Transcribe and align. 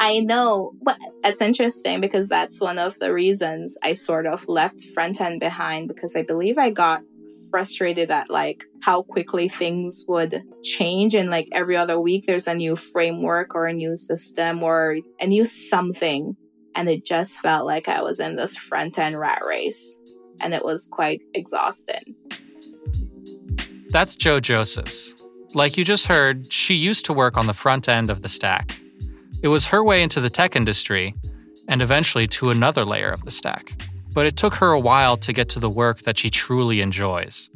I 0.00 0.20
know, 0.20 0.72
but 0.82 0.98
it's 1.22 1.42
interesting 1.42 2.00
because 2.00 2.26
that's 2.26 2.58
one 2.58 2.78
of 2.78 2.98
the 2.98 3.12
reasons 3.12 3.76
I 3.82 3.92
sort 3.92 4.26
of 4.26 4.48
left 4.48 4.82
front 4.94 5.20
end 5.20 5.40
behind 5.40 5.88
because 5.88 6.16
I 6.16 6.22
believe 6.22 6.56
I 6.56 6.70
got 6.70 7.02
frustrated 7.50 8.10
at 8.10 8.30
like 8.30 8.64
how 8.82 9.02
quickly 9.02 9.50
things 9.50 10.06
would 10.08 10.42
change 10.62 11.14
and 11.14 11.28
like 11.28 11.48
every 11.52 11.76
other 11.76 12.00
week 12.00 12.24
there's 12.26 12.48
a 12.48 12.54
new 12.54 12.76
framework 12.76 13.54
or 13.54 13.66
a 13.66 13.74
new 13.74 13.94
system 13.94 14.62
or 14.62 14.96
a 15.20 15.26
new 15.26 15.44
something 15.44 16.34
and 16.74 16.88
it 16.88 17.04
just 17.04 17.40
felt 17.40 17.66
like 17.66 17.86
I 17.86 18.00
was 18.00 18.20
in 18.20 18.36
this 18.36 18.56
front 18.56 18.98
end 18.98 19.18
rat 19.18 19.42
race 19.46 20.00
and 20.40 20.54
it 20.54 20.64
was 20.64 20.88
quite 20.90 21.20
exhausting. 21.34 22.14
That's 23.90 24.16
Jo 24.16 24.40
Josephs. 24.40 25.12
Like 25.52 25.76
you 25.76 25.84
just 25.84 26.06
heard, 26.06 26.50
she 26.50 26.74
used 26.74 27.04
to 27.04 27.12
work 27.12 27.36
on 27.36 27.46
the 27.46 27.54
front 27.54 27.86
end 27.86 28.08
of 28.08 28.22
the 28.22 28.28
stack. 28.30 28.79
It 29.42 29.48
was 29.48 29.66
her 29.66 29.82
way 29.82 30.02
into 30.02 30.20
the 30.20 30.28
tech 30.28 30.54
industry 30.54 31.14
and 31.66 31.80
eventually 31.80 32.26
to 32.28 32.50
another 32.50 32.84
layer 32.84 33.10
of 33.10 33.24
the 33.24 33.30
stack. 33.30 33.72
But 34.12 34.26
it 34.26 34.36
took 34.36 34.54
her 34.54 34.72
a 34.72 34.80
while 34.80 35.16
to 35.18 35.32
get 35.32 35.48
to 35.50 35.60
the 35.60 35.70
work 35.70 36.02
that 36.02 36.18
she 36.18 36.30
truly 36.30 36.80
enjoys. 36.80 37.48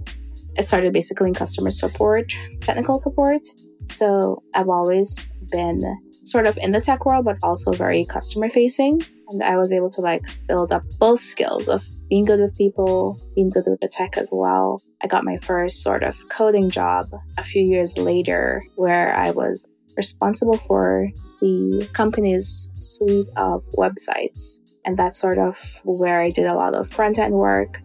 I 0.56 0.62
started 0.62 0.92
basically 0.92 1.28
in 1.28 1.34
customer 1.34 1.70
support, 1.70 2.32
technical 2.60 2.98
support. 2.98 3.42
So 3.86 4.42
I've 4.54 4.68
always 4.68 5.28
been 5.50 5.82
sort 6.22 6.46
of 6.46 6.56
in 6.58 6.72
the 6.72 6.80
tech 6.80 7.04
world, 7.04 7.26
but 7.26 7.38
also 7.42 7.72
very 7.72 8.06
customer 8.06 8.48
facing. 8.48 9.02
And 9.28 9.42
I 9.42 9.58
was 9.58 9.72
able 9.72 9.90
to 9.90 10.00
like 10.00 10.22
build 10.46 10.72
up 10.72 10.84
both 10.98 11.20
skills 11.20 11.68
of 11.68 11.84
being 12.08 12.24
good 12.24 12.40
with 12.40 12.56
people, 12.56 13.20
being 13.34 13.50
good 13.50 13.64
with 13.66 13.80
the 13.80 13.88
tech 13.88 14.16
as 14.16 14.30
well. 14.32 14.80
I 15.02 15.06
got 15.06 15.24
my 15.24 15.36
first 15.38 15.82
sort 15.82 16.02
of 16.02 16.16
coding 16.30 16.70
job 16.70 17.06
a 17.36 17.44
few 17.44 17.62
years 17.62 17.98
later 17.98 18.62
where 18.76 19.14
I 19.14 19.32
was 19.32 19.66
responsible 19.96 20.56
for 20.56 21.08
the 21.44 21.86
company's 21.92 22.70
suite 22.76 23.28
of 23.36 23.62
websites. 23.76 24.60
And 24.86 24.96
that's 24.96 25.18
sort 25.18 25.36
of 25.36 25.58
where 25.84 26.22
I 26.22 26.30
did 26.30 26.46
a 26.46 26.54
lot 26.54 26.74
of 26.74 26.90
front 26.90 27.18
end 27.18 27.34
work. 27.34 27.82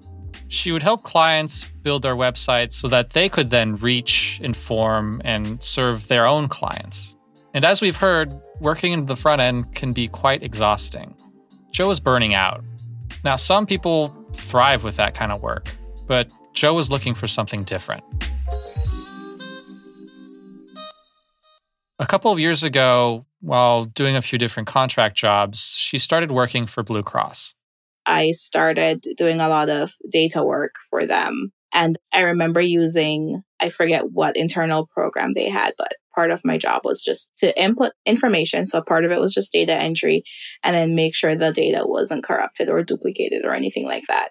She 0.47 0.71
would 0.71 0.81
help 0.81 1.03
clients 1.03 1.65
build 1.65 2.03
their 2.03 2.15
websites 2.15 2.71
so 2.73 2.87
that 2.87 3.09
they 3.09 3.27
could 3.27 3.49
then 3.49 3.75
reach, 3.75 4.39
inform, 4.41 5.21
and 5.25 5.61
serve 5.61 6.07
their 6.07 6.25
own 6.25 6.47
clients. 6.47 7.17
And 7.53 7.65
as 7.65 7.81
we've 7.81 7.97
heard, 7.97 8.31
working 8.61 8.93
in 8.93 9.05
the 9.05 9.17
front 9.17 9.41
end 9.41 9.75
can 9.75 9.91
be 9.91 10.07
quite 10.07 10.41
exhausting. 10.41 11.13
Joe 11.71 11.89
was 11.89 11.99
burning 11.99 12.33
out. 12.33 12.63
Now, 13.25 13.35
some 13.35 13.65
people 13.65 14.07
thrive 14.33 14.85
with 14.85 14.95
that 14.95 15.15
kind 15.15 15.33
of 15.33 15.41
work, 15.41 15.67
but 16.07 16.31
Joe 16.53 16.73
was 16.73 16.89
looking 16.89 17.13
for 17.13 17.27
something 17.27 17.63
different. 17.65 18.03
A 21.99 22.05
couple 22.05 22.31
of 22.31 22.39
years 22.39 22.63
ago, 22.63 23.25
while 23.39 23.85
doing 23.85 24.15
a 24.15 24.21
few 24.21 24.37
different 24.37 24.67
contract 24.67 25.17
jobs, 25.17 25.75
she 25.77 25.97
started 25.97 26.31
working 26.31 26.65
for 26.65 26.83
Blue 26.83 27.03
Cross. 27.03 27.53
I 28.05 28.31
started 28.31 29.05
doing 29.17 29.39
a 29.39 29.49
lot 29.49 29.69
of 29.69 29.91
data 30.09 30.43
work 30.43 30.75
for 30.89 31.05
them. 31.05 31.51
And 31.73 31.97
I 32.11 32.21
remember 32.21 32.59
using, 32.59 33.41
I 33.59 33.69
forget 33.69 34.11
what 34.11 34.35
internal 34.35 34.87
program 34.87 35.33
they 35.35 35.49
had, 35.49 35.73
but 35.77 35.93
part 36.15 36.31
of 36.31 36.41
my 36.43 36.57
job 36.57 36.81
was 36.83 37.03
just 37.03 37.31
to 37.37 37.57
input 37.61 37.91
information. 38.05 38.65
So 38.65 38.81
part 38.81 39.05
of 39.05 39.11
it 39.11 39.19
was 39.19 39.33
just 39.33 39.53
data 39.53 39.75
entry 39.75 40.23
and 40.63 40.75
then 40.75 40.95
make 40.95 41.15
sure 41.15 41.35
the 41.35 41.51
data 41.51 41.83
wasn't 41.85 42.23
corrupted 42.23 42.69
or 42.69 42.83
duplicated 42.83 43.45
or 43.45 43.53
anything 43.53 43.85
like 43.85 44.03
that. 44.07 44.29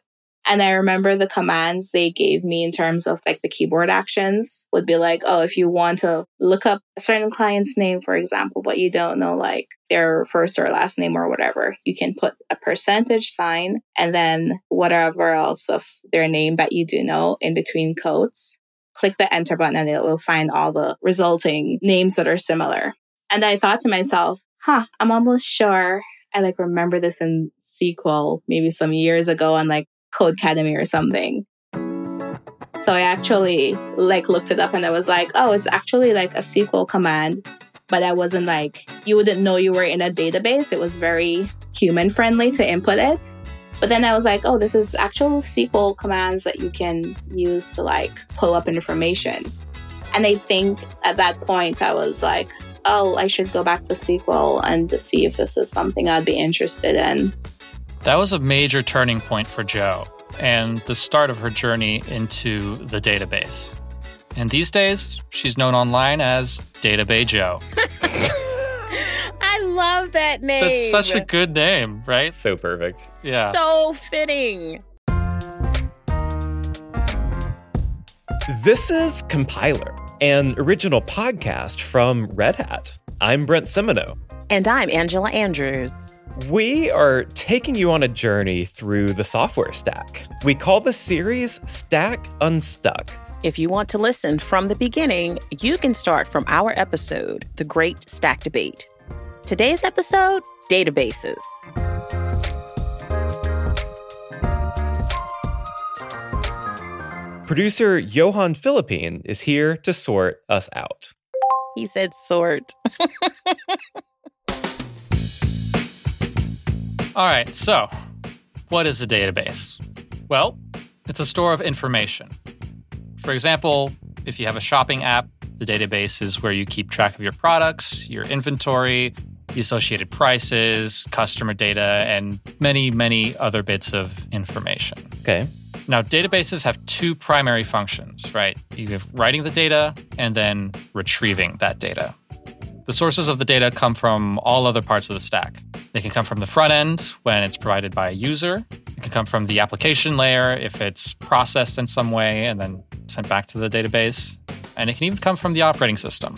And 0.49 0.63
I 0.63 0.71
remember 0.71 1.17
the 1.17 1.29
commands 1.29 1.91
they 1.91 2.11
gave 2.11 2.43
me 2.43 2.65
in 2.65 2.73
terms 2.73 3.07
of 3.07 3.21
like 3.27 3.41
the 3.43 3.51
keyboard 3.51 3.91
actions 3.91 4.67
would 4.73 4.87
be 4.87 4.97
like, 4.97 5.23
oh, 5.27 5.43
if 5.43 5.59
you 5.59 5.69
want 5.69 5.99
to 6.01 6.25
look 6.41 6.65
up 6.65 6.81
a 6.97 7.03
certain 7.03 7.31
client's 7.31 7.77
name, 7.77 8.01
for 8.01 8.17
example, 8.17 8.63
but 8.63 8.79
you 8.79 8.91
don't 8.91 9.19
know 9.19 9.37
like 9.37 9.67
their 9.91 10.25
first 10.33 10.59
or 10.59 10.71
last 10.71 10.99
name 10.99 11.17
or 11.17 11.29
whatever, 11.29 11.77
you 11.85 11.95
can 11.95 12.15
put 12.19 12.33
a 12.49 12.57
percentage 12.57 13.29
sign 13.29 13.81
and 13.99 14.15
then 14.15 14.59
whatever 14.69 15.35
else 15.35 15.69
of 15.69 15.85
their 16.13 16.27
name 16.27 16.57
that 16.57 16.73
you 16.73 16.87
do 16.87 17.05
know 17.05 17.37
in 17.43 17.53
between 17.53 17.95
quotes. 18.01 18.59
Click 18.97 19.17
the 19.19 19.33
enter 19.33 19.57
button 19.57 19.77
and 19.77 19.89
it 19.89 20.03
will 20.03 20.19
find 20.19 20.51
all 20.51 20.73
the 20.73 20.97
resulting 21.03 21.79
names 21.83 22.17
that 22.17 22.27
are 22.27 22.39
similar. 22.39 22.95
And 23.31 23.45
I 23.45 23.59
thought 23.59 23.81
to 23.81 23.89
myself, 23.91 24.41
huh, 24.63 24.87
I'm 24.99 25.13
almost 25.13 25.45
sure 25.45 26.03
I 26.35 26.41
like 26.41 26.59
remember 26.59 27.01
this 27.01 27.21
in 27.21 27.51
SQL 27.61 28.41
maybe 28.49 28.71
some 28.71 28.93
years 28.93 29.29
ago 29.29 29.57
and 29.57 29.69
like 29.69 29.89
Codecademy 30.13 30.77
or 30.81 30.85
something. 30.85 31.47
So 32.77 32.95
I 32.95 33.01
actually 33.01 33.75
like 33.97 34.29
looked 34.29 34.51
it 34.51 34.61
up 34.61 34.73
and 34.73 34.87
I 34.87 34.91
was 34.91 35.09
like, 35.09 35.31
oh, 35.35 35.53
it's 35.53 35.67
actually 35.67 36.13
like 36.13 36.35
a 36.35 36.39
SQL 36.39 36.89
command, 36.89 37.47
but 37.89 38.03
I 38.03 38.13
wasn't 38.13 38.47
like 38.47 38.89
you 39.05 39.17
wouldn't 39.17 39.41
know 39.41 39.57
you 39.57 39.73
were 39.73 39.83
in 39.83 40.01
a 40.01 40.11
database. 40.11 40.73
It 40.73 40.79
was 40.79 40.97
very 40.97 41.51
human 41.77 42.09
friendly 42.11 42.51
to 42.53 42.67
input 42.67 42.99
it. 42.99 43.35
But 43.81 43.89
then 43.89 44.05
I 44.05 44.13
was 44.13 44.25
like, 44.25 44.43
oh, 44.45 44.59
this 44.59 44.75
is 44.75 44.95
actual 44.95 45.41
SQL 45.41 45.97
commands 45.97 46.45
that 46.45 46.61
you 46.61 46.71
can 46.71 47.17
use 47.33 47.73
to 47.73 47.83
like 47.83 48.13
pull 48.37 48.55
up 48.55 48.69
information. 48.69 49.45
And 50.15 50.27
I 50.27 50.37
think 50.37 50.81
at 51.05 51.17
that 51.17 51.41
point 51.43 51.83
I 51.83 51.95
was 51.95 52.23
like, 52.23 52.51
oh, 52.85 53.17
I 53.17 53.27
should 53.27 53.53
go 53.53 53.63
back 53.63 53.85
to 53.85 53.95
SQL 53.95 54.61
and 54.65 55.01
see 55.01 55.27
if 55.27 55.37
this 55.37 55.57
is 55.57 55.71
something 55.71 56.09
I'd 56.09 56.25
be 56.25 56.39
interested 56.39 56.97
in. 56.97 57.35
That 58.05 58.15
was 58.15 58.33
a 58.33 58.39
major 58.39 58.83
turning 58.83 59.21
point 59.21 59.49
for 59.49 59.65
Jo 59.65 60.07
and 60.39 60.81
the 60.87 60.95
start 60.95 61.31
of 61.31 61.39
her 61.39 61.51
journey 61.51 62.03
into 62.07 62.79
the 62.87 63.01
database. 63.01 63.75
And 64.37 64.51
these 64.51 64.71
days, 64.71 65.21
she's 65.31 65.59
known 65.59 65.75
online 65.75 66.21
as 66.21 66.61
Database 66.81 67.27
Jo. 67.27 67.61
I 69.41 69.59
love 69.63 70.13
that 70.13 70.43
name. 70.43 70.63
That's 70.63 70.91
such 70.91 71.13
a 71.13 71.25
good 71.25 71.55
name, 71.55 72.05
right? 72.07 72.33
So 72.33 72.57
perfect. 72.57 73.01
Yeah. 73.25 73.51
So 73.53 73.95
fitting. 74.11 74.85
This 78.65 78.91
is 78.91 79.23
Compiler, 79.23 79.95
an 80.21 80.55
original 80.57 81.03
podcast 81.03 81.81
from 81.81 82.27
Red 82.29 82.57
Hat. 82.57 82.97
I'm 83.21 83.45
Brent 83.45 83.67
Simoneaux. 83.67 84.17
And 84.51 84.67
I'm 84.69 84.89
Angela 84.91 85.31
Andrews. 85.31 86.15
We 86.47 86.89
are 86.93 87.25
taking 87.35 87.75
you 87.75 87.91
on 87.91 88.05
a 88.05 88.09
journey 88.09 88.65
through 88.65 89.09
the 89.15 89.25
software 89.25 89.73
stack. 89.73 90.25
We 90.45 90.55
call 90.55 90.81
the 90.81 90.93
series 90.93 91.61
Stack 91.67 92.29
Unstuck. 92.41 93.11
If 93.43 93.59
you 93.59 93.69
want 93.69 93.89
to 93.89 93.99
listen 93.99 94.39
from 94.39 94.69
the 94.69 94.77
beginning, 94.77 95.41
you 95.61 95.77
can 95.79 95.93
start 95.95 96.29
from 96.29 96.45
our 96.47 96.73
episode, 96.79 97.49
The 97.57 97.65
Great 97.65 98.09
Stack 98.09 98.45
Debate. 98.45 98.89
Today's 99.43 99.83
episode 99.83 100.45
Databases. 100.71 101.35
Producer 107.49 107.99
Johan 107.99 108.55
Philippine 108.55 109.23
is 109.25 109.41
here 109.41 109.77
to 109.79 109.93
sort 109.93 110.43
us 110.49 110.69
out. 110.73 111.13
He 111.75 111.87
said 111.87 112.15
sort. 112.15 112.75
All 117.19 117.27
right, 117.27 117.53
so 117.53 117.91
what 118.69 118.87
is 118.87 119.03
a 119.03 119.07
database? 119.09 119.77
Well, 120.29 120.57
it's 121.09 121.19
a 121.19 121.27
store 121.27 121.53
of 121.53 121.61
information. 121.61 122.29
For 123.17 123.33
example, 123.33 123.91
if 124.25 124.39
you 124.39 124.47
have 124.47 124.55
a 124.55 124.61
shopping 124.61 125.03
app, 125.03 125.27
the 125.57 125.65
database 125.65 126.23
is 126.23 126.41
where 126.41 126.53
you 126.53 126.65
keep 126.65 126.93
track 126.93 127.17
of 127.17 127.21
your 127.21 127.33
products, 127.33 128.09
your 128.09 128.23
inventory, 128.23 129.15
the 129.49 129.61
associated 129.61 130.13
prices, 130.13 131.09
customer 131.11 131.55
data, 131.55 132.05
and 132.07 132.39
many, 132.61 132.93
many 132.93 133.37
other 133.39 133.65
bits 133.65 133.93
of 133.93 134.17
information. 134.33 134.99
Okay. 135.23 135.49
Now, 135.89 136.03
databases 136.03 136.63
have 136.63 136.79
two 136.87 137.17
primary 137.17 137.65
functions, 137.65 138.33
right? 138.33 138.57
You 138.77 138.87
have 138.91 139.05
writing 139.13 139.43
the 139.43 139.51
data 139.51 139.93
and 140.19 140.37
then 140.37 140.71
retrieving 140.95 141.57
that 141.57 141.81
data. 141.81 142.15
The 142.89 142.95
sources 142.95 143.29
of 143.29 143.39
the 143.39 143.45
data 143.45 143.71
come 143.71 143.95
from 143.95 144.39
all 144.39 144.67
other 144.67 144.81
parts 144.81 145.11
of 145.11 145.15
the 145.15 145.21
stack. 145.21 145.63
They 145.93 146.01
can 146.01 146.11
come 146.11 146.25
from 146.25 146.41
the 146.41 146.47
front 146.47 146.73
end 146.73 147.03
when 147.23 147.43
it's 147.43 147.59
provided 147.59 147.95
by 147.95 148.09
a 148.09 148.13
user. 148.13 148.65
It 148.71 149.03
can 149.03 149.11
come 149.11 149.27
from 149.27 149.45
the 149.45 149.61
application 149.61 150.17
layer 150.17 150.55
if 150.55 150.81
it's 150.81 151.13
processed 151.13 151.77
in 151.77 151.87
some 151.87 152.11
way 152.13 152.47
and 152.47 152.59
then 152.59 152.83
sent 153.07 153.29
back 153.29 153.45
to 153.49 153.59
the 153.59 153.69
database. 153.69 154.39
And 154.75 154.89
it 154.89 154.97
can 154.97 155.05
even 155.05 155.19
come 155.19 155.37
from 155.37 155.53
the 155.53 155.61
operating 155.61 155.99
system. 155.99 156.37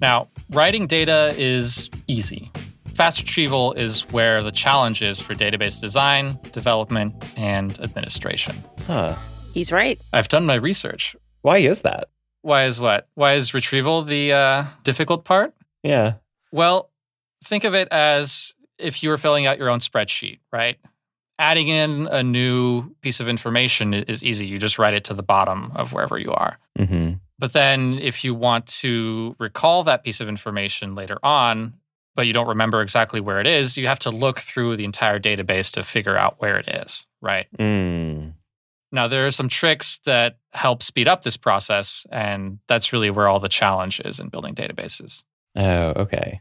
Now, 0.00 0.26
writing 0.50 0.88
data 0.88 1.32
is 1.38 1.90
easy. 2.08 2.50
Fast 2.96 3.20
retrieval 3.20 3.72
is 3.74 4.00
where 4.10 4.42
the 4.42 4.50
challenge 4.50 5.00
is 5.00 5.20
for 5.20 5.32
database 5.32 5.80
design, 5.80 6.40
development, 6.50 7.14
and 7.36 7.78
administration. 7.78 8.56
Huh. 8.88 9.14
He's 9.52 9.70
right. 9.70 10.00
I've 10.12 10.26
done 10.26 10.44
my 10.44 10.56
research. 10.56 11.14
Why 11.42 11.58
is 11.58 11.82
that? 11.82 12.08
Why 12.42 12.64
is 12.64 12.80
what? 12.80 13.06
Why 13.14 13.34
is 13.34 13.54
retrieval 13.54 14.02
the 14.02 14.32
uh, 14.32 14.64
difficult 14.82 15.24
part? 15.24 15.54
Yeah. 15.84 16.14
Well, 16.50 16.90
think 17.44 17.62
of 17.62 17.74
it 17.74 17.88
as 17.92 18.54
if 18.78 19.02
you 19.02 19.10
were 19.10 19.18
filling 19.18 19.46
out 19.46 19.58
your 19.58 19.70
own 19.70 19.78
spreadsheet, 19.78 20.40
right? 20.52 20.78
Adding 21.38 21.68
in 21.68 22.08
a 22.10 22.22
new 22.22 22.94
piece 23.02 23.20
of 23.20 23.28
information 23.28 23.94
is 23.94 24.24
easy. 24.24 24.46
You 24.46 24.58
just 24.58 24.78
write 24.78 24.94
it 24.94 25.04
to 25.04 25.14
the 25.14 25.22
bottom 25.22 25.72
of 25.74 25.92
wherever 25.92 26.18
you 26.18 26.32
are. 26.32 26.58
Mm-hmm. 26.78 27.14
But 27.38 27.52
then 27.52 27.98
if 27.98 28.24
you 28.24 28.34
want 28.34 28.66
to 28.66 29.36
recall 29.38 29.84
that 29.84 30.04
piece 30.04 30.20
of 30.20 30.28
information 30.28 30.94
later 30.94 31.18
on, 31.22 31.74
but 32.14 32.26
you 32.26 32.32
don't 32.32 32.46
remember 32.46 32.80
exactly 32.80 33.20
where 33.20 33.40
it 33.40 33.46
is, 33.46 33.76
you 33.76 33.88
have 33.88 33.98
to 34.00 34.10
look 34.10 34.38
through 34.38 34.76
the 34.76 34.84
entire 34.84 35.18
database 35.18 35.72
to 35.72 35.82
figure 35.82 36.16
out 36.16 36.36
where 36.38 36.56
it 36.56 36.68
is, 36.68 37.06
right? 37.20 37.46
Mm. 37.58 38.34
Now, 38.92 39.08
there 39.08 39.26
are 39.26 39.32
some 39.32 39.48
tricks 39.48 39.98
that 40.04 40.38
help 40.52 40.80
speed 40.80 41.08
up 41.08 41.22
this 41.22 41.36
process, 41.36 42.06
and 42.12 42.60
that's 42.68 42.92
really 42.92 43.10
where 43.10 43.26
all 43.26 43.40
the 43.40 43.48
challenge 43.48 44.00
is 44.04 44.20
in 44.20 44.28
building 44.28 44.54
databases. 44.54 45.24
Oh, 45.56 45.92
okay. 46.02 46.40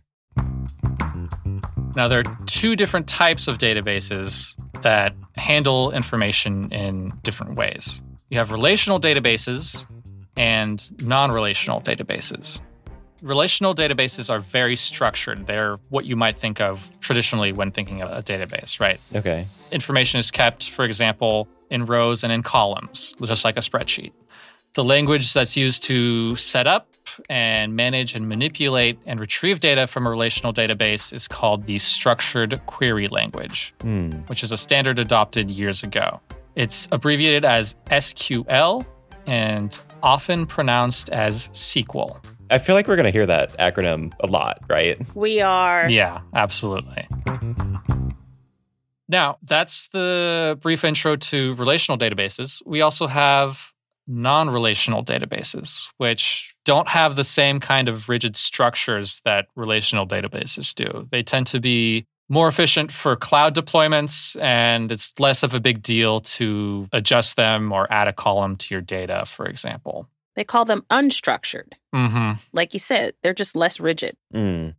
Now, 1.95 2.07
there 2.07 2.19
are 2.19 2.38
two 2.48 2.75
different 2.75 3.07
types 3.07 3.48
of 3.48 3.57
databases 3.57 4.56
that 4.81 5.15
handle 5.36 5.92
information 5.92 6.71
in 6.71 7.12
different 7.21 7.56
ways. 7.56 8.01
You 8.30 8.39
have 8.39 8.51
relational 8.51 9.00
databases 9.00 9.86
and 10.36 10.83
non 11.01 11.31
relational 11.31 11.81
databases. 11.81 12.62
Relational 13.21 13.74
databases 13.74 14.30
are 14.30 14.39
very 14.39 14.75
structured. 14.75 15.48
They're 15.48 15.77
what 15.89 16.06
you 16.06 16.16
might 16.16 16.38
think 16.38 16.59
of 16.59 16.89
traditionally 17.00 17.54
when 17.54 17.71
thinking 17.71 18.01
of 18.01 18.12
a 18.12 18.21
database, 18.21 18.80
right? 18.80 19.00
Okay. 19.16 19.45
Information 19.71 20.19
is 20.19 20.31
kept, 20.31 20.69
for 20.69 20.83
example, 20.83 21.48
in 21.69 21.86
rows 21.86 22.24
and 22.24 22.33
in 22.33 22.44
columns, 22.44 23.13
just 23.24 23.45
like 23.45 23.56
a 23.56 23.62
spreadsheet. 23.62 24.12
The 24.75 24.83
language 24.83 25.33
that's 25.33 25.55
used 25.55 25.83
to 25.83 26.35
set 26.35 26.65
up 26.65 26.87
and 27.29 27.75
manage 27.75 28.15
and 28.15 28.27
manipulate 28.27 28.97
and 29.05 29.19
retrieve 29.19 29.59
data 29.59 29.85
from 29.85 30.07
a 30.07 30.09
relational 30.09 30.51
database 30.51 31.13
is 31.13 31.27
called 31.27 31.67
the 31.67 31.77
structured 31.77 32.59
query 32.65 33.07
language, 33.07 33.73
Hmm. 33.81 34.09
which 34.27 34.43
is 34.43 34.51
a 34.51 34.57
standard 34.57 34.97
adopted 34.97 35.51
years 35.51 35.83
ago. 35.83 36.21
It's 36.55 36.87
abbreviated 36.91 37.45
as 37.45 37.75
SQL 37.91 38.83
and 39.27 39.79
often 40.01 40.47
pronounced 40.47 41.09
as 41.11 41.49
SQL. 41.49 42.17
I 42.49 42.57
feel 42.57 42.73
like 42.75 42.87
we're 42.87 42.95
going 42.95 43.05
to 43.05 43.11
hear 43.11 43.27
that 43.27 43.55
acronym 43.59 44.11
a 44.21 44.27
lot, 44.27 44.57
right? 44.69 44.97
We 45.15 45.39
are. 45.41 45.87
Yeah, 45.89 46.21
absolutely. 46.35 47.07
Now, 49.07 49.37
that's 49.43 49.87
the 49.89 50.57
brief 50.61 50.83
intro 50.83 51.15
to 51.15 51.53
relational 51.55 51.97
databases. 51.97 52.61
We 52.65 52.81
also 52.81 53.05
have 53.07 53.72
non 54.07 54.50
relational 54.50 55.03
databases, 55.03 55.88
which 55.97 56.55
don't 56.65 56.88
have 56.89 57.15
the 57.15 57.23
same 57.23 57.59
kind 57.59 57.88
of 57.88 58.09
rigid 58.09 58.35
structures 58.35 59.21
that 59.25 59.47
relational 59.55 60.07
databases 60.07 60.73
do. 60.73 61.07
They 61.11 61.23
tend 61.23 61.47
to 61.47 61.59
be 61.59 62.05
more 62.29 62.47
efficient 62.47 62.91
for 62.91 63.15
cloud 63.15 63.55
deployments, 63.55 64.39
and 64.41 64.91
it's 64.91 65.13
less 65.19 65.44
of 65.44 65.53
a 65.53 65.59
big 65.59 65.81
deal 65.81 66.21
to 66.21 66.88
adjust 66.91 67.35
them 67.35 67.71
or 67.71 67.91
add 67.91 68.07
a 68.07 68.13
column 68.13 68.55
to 68.57 68.73
your 68.73 68.81
data, 68.81 69.25
for 69.25 69.45
example. 69.45 70.07
They 70.35 70.44
call 70.44 70.65
them 70.65 70.83
unstructured. 70.89 71.73
hmm 71.94 72.33
Like 72.53 72.73
you 72.73 72.79
said, 72.79 73.13
they're 73.21 73.33
just 73.33 73.56
less 73.56 73.79
rigid. 73.79 74.15
Mm. 74.33 74.73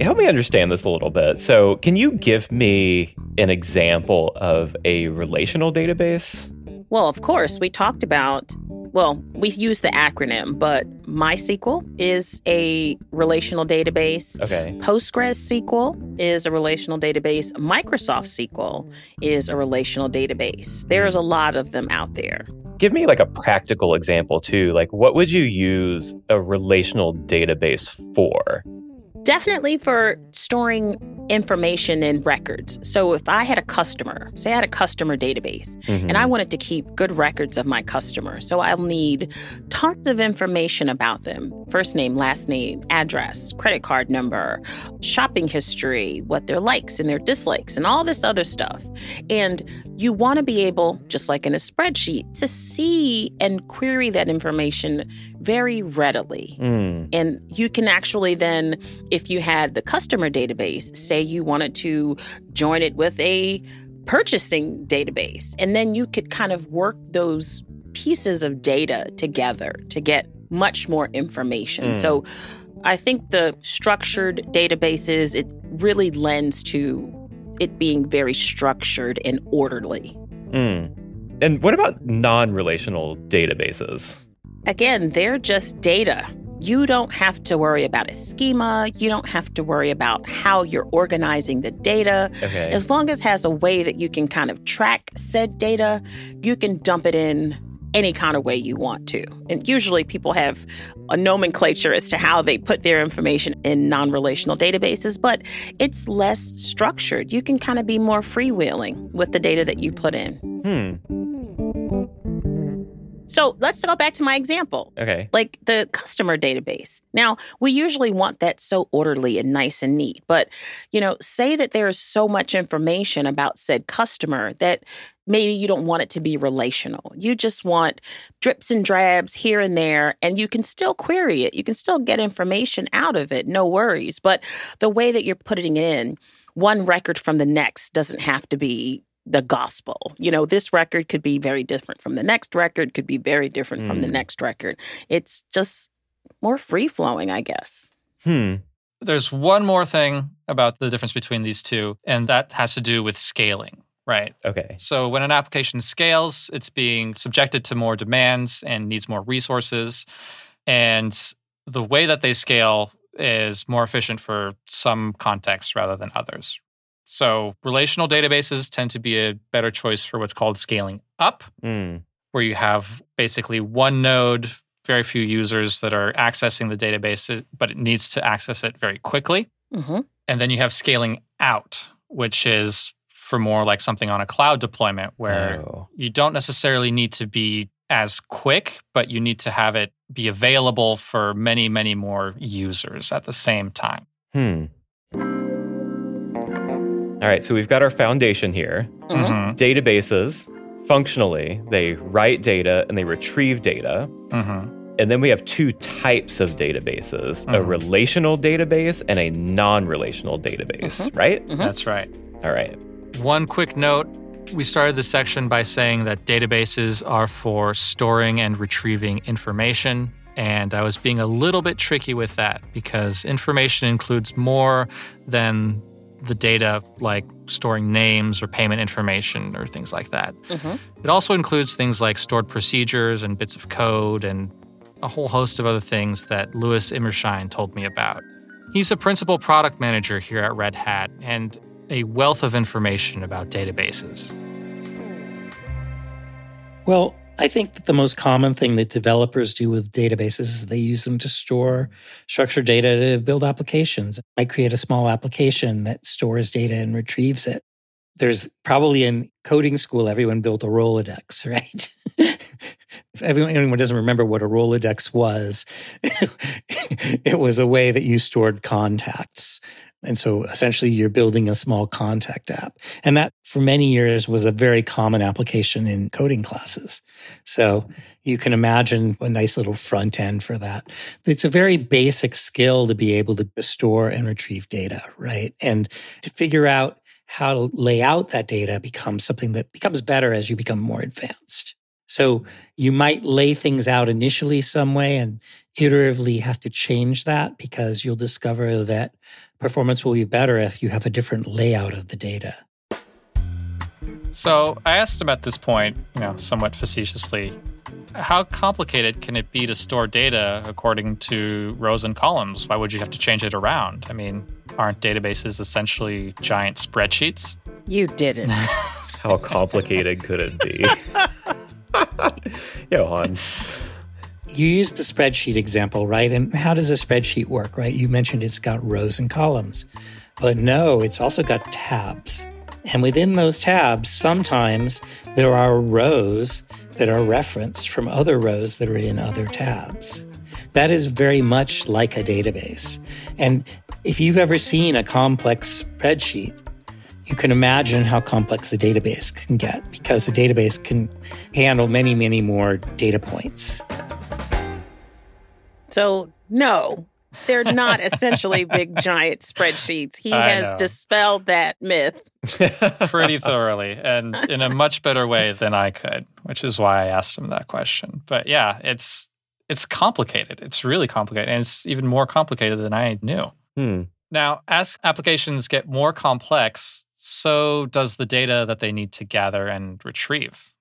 Help 0.00 0.16
me 0.16 0.26
understand 0.26 0.72
this 0.72 0.84
a 0.84 0.88
little 0.88 1.10
bit. 1.10 1.40
So, 1.40 1.76
can 1.76 1.96
you 1.96 2.12
give 2.12 2.50
me 2.50 3.14
an 3.36 3.50
example 3.50 4.32
of 4.36 4.74
a 4.84 5.08
relational 5.08 5.72
database? 5.72 6.50
Well, 6.90 7.08
of 7.08 7.22
course, 7.22 7.60
we 7.60 7.70
talked 7.70 8.02
about, 8.02 8.52
well, 8.66 9.22
we 9.34 9.50
use 9.50 9.78
the 9.78 9.90
acronym, 9.90 10.58
but 10.58 10.88
MySQL 11.04 11.88
is 12.00 12.42
a 12.46 12.96
relational 13.12 13.64
database. 13.64 14.40
Okay. 14.40 14.76
PostgreSQL 14.80 16.20
is 16.20 16.46
a 16.46 16.50
relational 16.50 16.98
database. 16.98 17.52
Microsoft 17.52 18.26
SQL 18.26 18.92
is 19.22 19.48
a 19.48 19.54
relational 19.54 20.10
database. 20.10 20.86
There's 20.88 21.14
a 21.14 21.20
lot 21.20 21.54
of 21.54 21.70
them 21.70 21.86
out 21.90 22.14
there. 22.14 22.48
Give 22.78 22.92
me 22.92 23.06
like 23.06 23.20
a 23.20 23.26
practical 23.26 23.94
example 23.94 24.40
too. 24.40 24.72
Like, 24.72 24.92
what 24.92 25.14
would 25.14 25.30
you 25.30 25.44
use 25.44 26.12
a 26.28 26.42
relational 26.42 27.14
database 27.14 27.88
for? 28.16 28.64
Definitely 29.24 29.78
for 29.78 30.16
storing 30.32 30.96
information 31.28 32.02
and 32.02 32.24
records. 32.26 32.78
So 32.82 33.12
if 33.12 33.28
I 33.28 33.44
had 33.44 33.58
a 33.58 33.62
customer, 33.62 34.32
say 34.34 34.52
I 34.52 34.56
had 34.56 34.64
a 34.64 34.68
customer 34.68 35.16
database, 35.16 35.76
and 35.88 36.16
I 36.16 36.22
mm-hmm. 36.22 36.30
wanted 36.30 36.50
to 36.50 36.56
keep 36.56 36.92
good 36.96 37.12
records 37.12 37.56
of 37.56 37.66
my 37.66 37.82
customer, 37.82 38.40
so 38.40 38.60
I'll 38.60 38.78
need 38.78 39.32
tons 39.68 40.06
of 40.06 40.18
information 40.18 40.88
about 40.88 41.22
them 41.22 41.52
first 41.70 41.94
name, 41.94 42.16
last 42.16 42.48
name, 42.48 42.82
address, 42.90 43.52
credit 43.54 43.82
card 43.82 44.10
number, 44.10 44.60
shopping 45.00 45.46
history, 45.46 46.18
what 46.26 46.46
their 46.46 46.60
likes 46.60 46.98
and 46.98 47.08
their 47.08 47.18
dislikes, 47.18 47.76
and 47.76 47.86
all 47.86 48.02
this 48.02 48.24
other 48.24 48.44
stuff. 48.44 48.84
And 49.28 49.62
you 50.00 50.14
want 50.14 50.38
to 50.38 50.42
be 50.42 50.62
able, 50.62 50.98
just 51.08 51.28
like 51.28 51.44
in 51.44 51.54
a 51.54 51.58
spreadsheet, 51.58 52.32
to 52.38 52.48
see 52.48 53.30
and 53.38 53.66
query 53.68 54.08
that 54.08 54.28
information 54.30 55.06
very 55.40 55.82
readily. 55.82 56.56
Mm. 56.58 57.08
And 57.12 57.40
you 57.48 57.68
can 57.68 57.86
actually 57.86 58.34
then, 58.34 58.76
if 59.10 59.28
you 59.28 59.40
had 59.40 59.74
the 59.74 59.82
customer 59.82 60.30
database, 60.30 60.96
say 60.96 61.20
you 61.20 61.44
wanted 61.44 61.74
to 61.76 62.16
join 62.54 62.80
it 62.80 62.94
with 62.94 63.20
a 63.20 63.62
purchasing 64.06 64.86
database, 64.86 65.54
and 65.58 65.76
then 65.76 65.94
you 65.94 66.06
could 66.06 66.30
kind 66.30 66.52
of 66.52 66.66
work 66.68 66.96
those 67.10 67.62
pieces 67.92 68.42
of 68.42 68.62
data 68.62 69.10
together 69.18 69.74
to 69.90 70.00
get 70.00 70.26
much 70.48 70.88
more 70.88 71.10
information. 71.12 71.92
Mm. 71.92 71.96
So 71.96 72.24
I 72.84 72.96
think 72.96 73.30
the 73.30 73.54
structured 73.60 74.46
databases, 74.52 75.34
it 75.34 75.46
really 75.82 76.10
lends 76.10 76.62
to 76.64 77.19
it 77.60 77.78
being 77.78 78.08
very 78.08 78.34
structured 78.34 79.20
and 79.24 79.38
orderly. 79.52 80.16
Mm. 80.50 80.96
And 81.42 81.62
what 81.62 81.74
about 81.74 82.04
non 82.04 82.52
relational 82.52 83.16
databases? 83.28 84.18
again, 84.66 85.10
they're 85.10 85.38
just 85.38 85.80
data. 85.80 86.26
You 86.60 86.84
don't 86.84 87.12
have 87.12 87.42
to 87.44 87.56
worry 87.56 87.84
about 87.84 88.10
a 88.10 88.14
schema. 88.14 88.90
You 88.96 89.08
don't 89.08 89.28
have 89.28 89.52
to 89.54 89.64
worry 89.64 89.90
about 89.90 90.28
how 90.28 90.62
you're 90.62 90.88
organizing 90.92 91.62
the 91.62 91.70
data. 91.70 92.30
Okay. 92.42 92.70
As 92.70 92.90
long 92.90 93.08
as 93.08 93.20
it 93.20 93.22
has 93.22 93.44
a 93.44 93.50
way 93.50 93.82
that 93.82 93.98
you 93.98 94.10
can 94.10 94.28
kind 94.28 94.50
of 94.50 94.64
track 94.66 95.10
said 95.16 95.56
data, 95.56 96.02
you 96.42 96.56
can 96.56 96.78
dump 96.78 97.06
it 97.06 97.14
in 97.14 97.56
any 97.94 98.12
kind 98.12 98.36
of 98.36 98.44
way 98.44 98.56
you 98.56 98.76
want 98.76 99.08
to. 99.08 99.24
And 99.48 99.66
usually 99.66 100.04
people 100.04 100.32
have 100.32 100.66
a 101.08 101.16
nomenclature 101.16 101.92
as 101.92 102.08
to 102.10 102.16
how 102.16 102.42
they 102.42 102.58
put 102.58 102.82
their 102.82 103.02
information 103.02 103.60
in 103.64 103.88
non 103.88 104.10
relational 104.10 104.56
databases, 104.56 105.20
but 105.20 105.42
it's 105.78 106.08
less 106.08 106.40
structured. 106.40 107.32
You 107.32 107.42
can 107.42 107.58
kind 107.58 107.78
of 107.78 107.86
be 107.86 107.98
more 107.98 108.20
freewheeling 108.20 109.10
with 109.12 109.32
the 109.32 109.40
data 109.40 109.64
that 109.64 109.78
you 109.78 109.92
put 109.92 110.14
in. 110.14 110.36
Hmm. 110.64 111.19
So 113.30 113.56
let's 113.60 113.84
go 113.84 113.94
back 113.96 114.12
to 114.14 114.22
my 114.22 114.36
example. 114.36 114.92
Okay. 114.98 115.28
like 115.32 115.58
the 115.64 115.88
customer 115.92 116.36
database. 116.36 117.00
Now, 117.12 117.36
we 117.60 117.70
usually 117.70 118.10
want 118.10 118.40
that 118.40 118.60
so 118.60 118.88
orderly 118.92 119.38
and 119.38 119.52
nice 119.52 119.82
and 119.82 119.96
neat, 119.96 120.22
but 120.26 120.48
you 120.92 121.00
know, 121.00 121.16
say 121.20 121.56
that 121.56 121.70
there 121.70 121.88
is 121.88 121.98
so 121.98 122.26
much 122.28 122.54
information 122.54 123.26
about 123.26 123.58
said 123.58 123.86
customer 123.86 124.54
that 124.54 124.84
maybe 125.26 125.52
you 125.52 125.68
don't 125.68 125.86
want 125.86 126.02
it 126.02 126.10
to 126.10 126.20
be 126.20 126.36
relational. 126.36 127.12
You 127.16 127.34
just 127.36 127.64
want 127.64 128.00
drips 128.40 128.70
and 128.70 128.84
drabs 128.84 129.34
here 129.34 129.60
and 129.60 129.76
there 129.76 130.16
and 130.20 130.38
you 130.38 130.48
can 130.48 130.64
still 130.64 130.94
query 130.94 131.44
it. 131.44 131.54
You 131.54 131.62
can 131.62 131.74
still 131.74 131.98
get 131.98 132.18
information 132.18 132.88
out 132.92 133.16
of 133.16 133.32
it, 133.32 133.46
no 133.46 133.66
worries, 133.66 134.18
but 134.18 134.42
the 134.80 134.88
way 134.88 135.12
that 135.12 135.24
you're 135.24 135.36
putting 135.36 135.76
it 135.76 135.84
in, 135.84 136.16
one 136.54 136.84
record 136.84 137.18
from 137.18 137.38
the 137.38 137.46
next 137.46 137.92
doesn't 137.92 138.20
have 138.20 138.48
to 138.48 138.56
be 138.56 139.04
the 139.30 139.42
gospel. 139.42 140.12
You 140.18 140.30
know, 140.30 140.44
this 140.46 140.72
record 140.72 141.08
could 141.08 141.22
be 141.22 141.38
very 141.38 141.62
different 141.62 142.02
from 142.02 142.14
the 142.14 142.22
next 142.22 142.54
record, 142.54 142.94
could 142.94 143.06
be 143.06 143.18
very 143.18 143.48
different 143.48 143.86
from 143.86 144.00
the 144.00 144.08
Hmm. 144.08 144.12
next 144.14 144.40
record. 144.40 144.78
It's 145.08 145.44
just 145.54 145.88
more 146.42 146.58
free 146.58 146.88
flowing, 146.88 147.30
I 147.30 147.40
guess. 147.40 147.92
Hmm. 148.24 148.56
There's 149.00 149.32
one 149.32 149.64
more 149.64 149.86
thing 149.86 150.30
about 150.48 150.78
the 150.78 150.90
difference 150.90 151.12
between 151.12 151.42
these 151.42 151.62
two, 151.62 151.96
and 152.04 152.28
that 152.28 152.52
has 152.52 152.74
to 152.74 152.80
do 152.80 153.02
with 153.02 153.16
scaling, 153.16 153.82
right? 154.06 154.34
Okay. 154.44 154.74
So 154.78 155.08
when 155.08 155.22
an 155.22 155.30
application 155.30 155.80
scales, 155.80 156.50
it's 156.52 156.68
being 156.68 157.14
subjected 157.14 157.64
to 157.66 157.74
more 157.74 157.96
demands 157.96 158.62
and 158.66 158.88
needs 158.88 159.08
more 159.08 159.22
resources. 159.22 160.04
And 160.66 161.16
the 161.66 161.82
way 161.82 162.06
that 162.06 162.20
they 162.20 162.34
scale 162.34 162.92
is 163.14 163.66
more 163.68 163.82
efficient 163.84 164.20
for 164.20 164.54
some 164.66 165.14
contexts 165.18 165.74
rather 165.74 165.96
than 165.96 166.10
others. 166.14 166.60
So 167.12 167.54
relational 167.64 168.08
databases 168.08 168.70
tend 168.70 168.90
to 168.92 168.98
be 169.00 169.18
a 169.18 169.34
better 169.52 169.70
choice 169.72 170.04
for 170.04 170.18
what's 170.20 170.32
called 170.32 170.56
scaling 170.58 171.00
up, 171.18 171.42
Mm. 171.62 172.02
where 172.30 172.42
you 172.44 172.54
have 172.54 173.02
basically 173.16 173.58
one 173.60 174.00
node, 174.00 174.50
very 174.86 175.02
few 175.02 175.20
users 175.22 175.80
that 175.80 175.92
are 175.92 176.12
accessing 176.12 176.68
the 176.70 176.76
database, 176.76 177.44
but 177.56 177.70
it 177.72 177.76
needs 177.76 178.08
to 178.10 178.24
access 178.24 178.62
it 178.64 178.78
very 178.78 178.98
quickly. 178.98 179.48
hmm 179.74 180.00
And 180.28 180.40
then 180.40 180.50
you 180.50 180.58
have 180.58 180.72
scaling 180.72 181.22
out, 181.40 181.88
which 182.06 182.46
is 182.46 182.94
for 183.08 183.38
more 183.40 183.64
like 183.64 183.80
something 183.80 184.08
on 184.08 184.20
a 184.20 184.26
cloud 184.26 184.60
deployment 184.60 185.12
where 185.16 185.60
Oh. 185.66 185.88
you 185.96 186.10
don't 186.10 186.32
necessarily 186.32 186.90
need 186.92 187.12
to 187.14 187.26
be 187.26 187.70
as 187.88 188.20
quick, 188.20 188.78
but 188.94 189.10
you 189.10 189.20
need 189.20 189.40
to 189.40 189.50
have 189.50 189.74
it 189.74 189.92
be 190.12 190.28
available 190.28 190.96
for 190.96 191.34
many, 191.34 191.68
many 191.68 191.94
more 191.96 192.34
users 192.38 193.10
at 193.12 193.24
the 193.24 193.32
same 193.32 193.70
time. 193.72 194.06
Hmm. 194.32 194.66
All 197.22 197.28
right, 197.28 197.44
so 197.44 197.54
we've 197.54 197.68
got 197.68 197.82
our 197.82 197.90
foundation 197.90 198.52
here. 198.52 198.88
Mhm. 199.08 199.26
Mhm, 199.26 199.56
Databases, 199.56 200.48
functionally, 200.86 201.60
they 201.70 201.94
write 201.94 202.42
data 202.42 202.86
and 202.88 202.96
they 202.96 203.04
retrieve 203.04 203.62
data. 203.62 204.08
mhm. 204.30 204.68
And 204.98 205.10
then 205.10 205.20
we 205.22 205.28
have 205.30 205.42
two 205.46 205.72
types 205.72 206.40
of 206.40 206.56
databases 206.56 207.44
a 207.48 207.58
Mhm. 207.58 207.66
relational 207.66 208.36
database 208.38 209.02
and 209.08 209.18
a 209.18 209.30
non 209.30 209.86
relational 209.86 210.38
database, 210.38 211.10
right? 211.16 211.46
Mhm. 211.48 211.56
That's 211.56 211.86
right. 211.86 212.08
All 212.44 212.52
right. 212.52 212.76
One 213.18 213.46
quick 213.46 213.76
note 213.76 214.06
we 214.52 214.64
started 214.64 214.96
this 214.96 215.06
section 215.08 215.48
by 215.48 215.62
saying 215.62 216.04
that 216.04 216.24
databases 216.26 217.02
are 217.06 217.28
for 217.28 217.72
storing 217.74 218.40
and 218.40 218.58
retrieving 218.58 219.20
information. 219.26 220.10
And 220.36 220.74
I 220.74 220.82
was 220.82 220.96
being 220.96 221.20
a 221.20 221.26
little 221.26 221.62
bit 221.62 221.78
tricky 221.78 222.14
with 222.14 222.34
that 222.36 222.60
because 222.74 223.24
information 223.24 223.88
includes 223.88 224.36
more 224.36 224.88
than 225.28 225.80
the 226.22 226.34
data, 226.34 226.82
like 227.00 227.24
storing 227.46 227.92
names 227.92 228.42
or 228.42 228.46
payment 228.46 228.80
information 228.80 229.56
or 229.56 229.66
things 229.66 229.92
like 229.92 230.10
that. 230.10 230.34
Mhm. 230.48 230.78
It 231.02 231.10
also 231.10 231.34
includes 231.34 231.74
things 231.74 232.00
like 232.00 232.18
stored 232.18 232.48
procedures 232.48 233.22
and 233.22 233.38
bits 233.38 233.56
of 233.56 233.68
code 233.68 234.24
and 234.24 234.50
a 235.02 235.08
whole 235.08 235.28
host 235.28 235.58
of 235.58 235.66
other 235.66 235.80
things 235.80 236.26
that 236.26 236.54
Louis 236.54 236.90
Imershein 236.92 237.50
told 237.50 237.74
me 237.74 237.84
about. 237.84 238.22
He's 238.72 238.90
a 238.90 238.96
principal 238.96 239.38
product 239.38 239.80
manager 239.80 240.20
here 240.20 240.40
at 240.40 240.54
Red 240.54 240.74
Hat 240.74 241.10
and 241.22 241.58
a 241.88 242.04
wealth 242.04 242.42
of 242.42 242.54
information 242.54 243.22
about 243.22 243.48
databases. 243.50 244.30
Well, 246.86 247.14
I 247.40 247.48
think 247.48 247.72
that 247.72 247.86
the 247.86 247.94
most 247.94 248.18
common 248.18 248.52
thing 248.52 248.76
that 248.76 248.90
developers 248.90 249.54
do 249.54 249.70
with 249.70 249.90
databases 249.92 250.40
is 250.40 250.66
they 250.66 250.76
use 250.76 251.04
them 251.04 251.16
to 251.18 251.28
store 251.28 251.88
structured 252.28 252.66
data 252.66 253.12
to 253.12 253.18
build 253.18 253.42
applications. 253.42 254.20
I 254.36 254.44
create 254.44 254.74
a 254.74 254.76
small 254.76 255.08
application 255.08 255.84
that 255.84 256.04
stores 256.04 256.50
data 256.50 256.74
and 256.74 256.94
retrieves 256.94 257.46
it. 257.46 257.64
There's 258.16 258.46
probably 258.62 259.04
in 259.04 259.30
coding 259.42 259.78
school, 259.78 260.06
everyone 260.06 260.42
built 260.42 260.62
a 260.62 260.66
Rolodex, 260.66 261.46
right? 261.50 261.88
if 262.18 263.22
everyone, 263.22 263.56
anyone 263.56 263.78
doesn't 263.78 263.96
remember 263.96 264.24
what 264.26 264.42
a 264.42 264.46
Rolodex 264.46 265.14
was, 265.14 265.64
it 266.02 267.38
was 267.38 267.58
a 267.58 267.66
way 267.66 267.90
that 267.90 268.02
you 268.02 268.18
stored 268.18 268.62
contacts. 268.62 269.62
And 270.02 270.16
so 270.16 270.44
essentially, 270.44 270.90
you're 270.90 271.08
building 271.08 271.48
a 271.48 271.54
small 271.54 271.86
contact 271.86 272.50
app. 272.50 272.78
And 273.04 273.16
that, 273.16 273.32
for 273.44 273.60
many 273.60 273.92
years, 273.92 274.26
was 274.26 274.44
a 274.44 274.52
very 274.52 274.82
common 274.82 275.20
application 275.20 275.86
in 275.86 276.10
coding 276.10 276.42
classes. 276.42 277.02
So 277.44 277.88
you 278.22 278.38
can 278.38 278.52
imagine 278.52 279.16
a 279.20 279.28
nice 279.28 279.56
little 279.56 279.74
front 279.74 280.18
end 280.18 280.42
for 280.42 280.56
that. 280.58 280.90
It's 281.26 281.44
a 281.44 281.50
very 281.50 281.76
basic 281.76 282.34
skill 282.34 282.86
to 282.86 282.94
be 282.94 283.12
able 283.14 283.36
to 283.36 283.48
store 283.60 284.08
and 284.08 284.26
retrieve 284.26 284.68
data, 284.68 285.02
right? 285.18 285.54
And 285.60 285.88
to 286.22 286.30
figure 286.30 286.66
out 286.66 286.98
how 287.26 287.54
to 287.54 287.70
lay 287.72 288.02
out 288.02 288.30
that 288.30 288.48
data 288.48 288.80
becomes 288.80 289.24
something 289.24 289.52
that 289.52 289.70
becomes 289.70 290.00
better 290.00 290.32
as 290.32 290.50
you 290.50 290.56
become 290.56 290.80
more 290.80 291.00
advanced. 291.00 291.76
So 292.10 292.42
you 292.76 292.90
might 292.90 293.22
lay 293.22 293.54
things 293.54 293.86
out 293.86 294.08
initially 294.08 294.62
some 294.62 294.94
way 294.94 295.16
and 295.16 295.38
iteratively 295.78 296.40
have 296.40 296.58
to 296.60 296.68
change 296.68 297.22
that 297.22 297.56
because 297.56 298.04
you'll 298.04 298.16
discover 298.16 298.82
that 298.82 299.14
performance 299.60 300.04
will 300.04 300.14
be 300.14 300.24
better 300.24 300.58
if 300.58 300.82
you 300.82 300.88
have 300.88 301.06
a 301.06 301.10
different 301.10 301.46
layout 301.46 301.94
of 301.94 302.08
the 302.08 302.16
data. 302.16 302.56
So 304.32 304.76
I 304.84 304.96
asked 304.96 305.20
him 305.20 305.28
at 305.28 305.42
this 305.42 305.56
point, 305.56 305.98
you 306.16 306.22
know, 306.22 306.34
somewhat 306.36 306.74
facetiously, 306.74 307.56
how 308.16 308.42
complicated 308.42 309.20
can 309.20 309.36
it 309.36 309.52
be 309.52 309.66
to 309.66 309.76
store 309.76 310.08
data 310.08 310.64
according 310.66 311.18
to 311.18 311.76
rows 311.78 312.02
and 312.02 312.16
columns? 312.16 312.68
Why 312.68 312.74
would 312.76 312.92
you 312.92 312.98
have 312.98 313.10
to 313.10 313.18
change 313.18 313.44
it 313.44 313.54
around? 313.54 314.06
I 314.10 314.14
mean, 314.14 314.44
aren't 314.78 315.00
databases 315.00 315.60
essentially 315.60 316.34
giant 316.40 316.76
spreadsheets? 316.76 317.56
You 317.86 318.08
didn't. 318.08 318.50
How 318.50 319.36
complicated 319.36 320.24
could 320.24 320.40
it 320.40 320.58
be? 320.58 320.84
Johan. 322.90 323.38
You 324.48 324.66
used 324.66 324.96
the 324.96 325.02
spreadsheet 325.02 325.56
example, 325.56 326.06
right? 326.06 326.30
And 326.32 326.52
how 326.52 326.74
does 326.74 326.90
a 326.90 326.94
spreadsheet 326.94 327.46
work, 327.46 327.76
right? 327.76 327.94
You 327.94 328.08
mentioned 328.08 328.42
it's 328.42 328.58
got 328.58 328.84
rows 328.84 329.18
and 329.18 329.30
columns, 329.30 329.86
but 330.40 330.56
no, 330.56 331.00
it's 331.00 331.20
also 331.20 331.42
got 331.42 331.70
tabs. 331.72 332.46
And 332.92 333.02
within 333.02 333.34
those 333.34 333.58
tabs, 333.58 334.10
sometimes 334.10 335.00
there 335.36 335.54
are 335.54 335.80
rows 335.80 336.62
that 336.92 337.08
are 337.08 337.22
referenced 337.22 337.88
from 337.88 338.08
other 338.08 338.38
rows 338.38 338.78
that 338.78 338.88
are 338.88 338.96
in 338.96 339.18
other 339.18 339.46
tabs. 339.46 340.24
That 340.72 340.90
is 340.90 341.06
very 341.06 341.42
much 341.42 341.88
like 341.88 342.16
a 342.16 342.24
database. 342.24 342.98
And 343.38 343.64
if 344.04 344.20
you've 344.20 344.38
ever 344.38 344.58
seen 344.58 344.96
a 344.96 345.04
complex 345.04 345.82
spreadsheet, 345.84 346.54
you 347.30 347.36
can 347.36 347.52
imagine 347.52 348.04
how 348.04 348.20
complex 348.20 348.72
a 348.72 348.78
database 348.78 349.32
can 349.32 349.56
get 349.56 349.88
because 349.92 350.26
a 350.26 350.32
database 350.32 350.82
can 350.82 351.08
handle 351.54 351.86
many, 351.86 352.14
many 352.14 352.42
more 352.42 352.78
data 352.96 353.20
points. 353.20 353.80
So, 355.90 356.32
no, 356.48 357.06
they're 357.46 357.64
not 357.64 358.00
essentially 358.00 358.64
big 358.64 358.98
giant 359.00 359.42
spreadsheets. 359.42 360.16
He 360.16 360.32
I 360.32 360.48
has 360.50 360.72
know. 360.72 360.78
dispelled 360.78 361.46
that 361.46 361.76
myth. 361.80 362.20
Pretty 363.08 363.38
thoroughly 363.40 363.92
and 363.92 364.34
in 364.48 364.60
a 364.62 364.70
much 364.70 365.02
better 365.02 365.26
way 365.26 365.52
than 365.52 365.72
I 365.72 365.90
could, 365.90 366.26
which 366.42 366.64
is 366.64 366.78
why 366.78 367.04
I 367.04 367.06
asked 367.06 367.38
him 367.38 367.48
that 367.50 367.68
question. 367.68 368.22
But 368.26 368.48
yeah, 368.48 368.80
it's 368.82 369.28
it's 369.68 369.86
complicated. 369.86 370.60
It's 370.62 370.82
really 370.84 371.06
complicated. 371.06 371.48
And 371.48 371.60
it's 371.60 371.86
even 371.86 372.06
more 372.06 372.26
complicated 372.26 372.80
than 372.80 372.92
I 372.92 373.18
knew. 373.22 373.52
Hmm. 373.76 374.02
Now, 374.32 374.62
as 374.66 374.98
applications 375.04 375.68
get 375.68 375.88
more 375.88 376.12
complex, 376.12 377.04
so 377.22 377.84
does 377.84 378.16
the 378.16 378.24
data 378.24 378.64
that 378.66 378.80
they 378.80 378.92
need 378.92 379.12
to 379.12 379.24
gather 379.24 379.68
and 379.68 380.02
retrieve. 380.06 380.72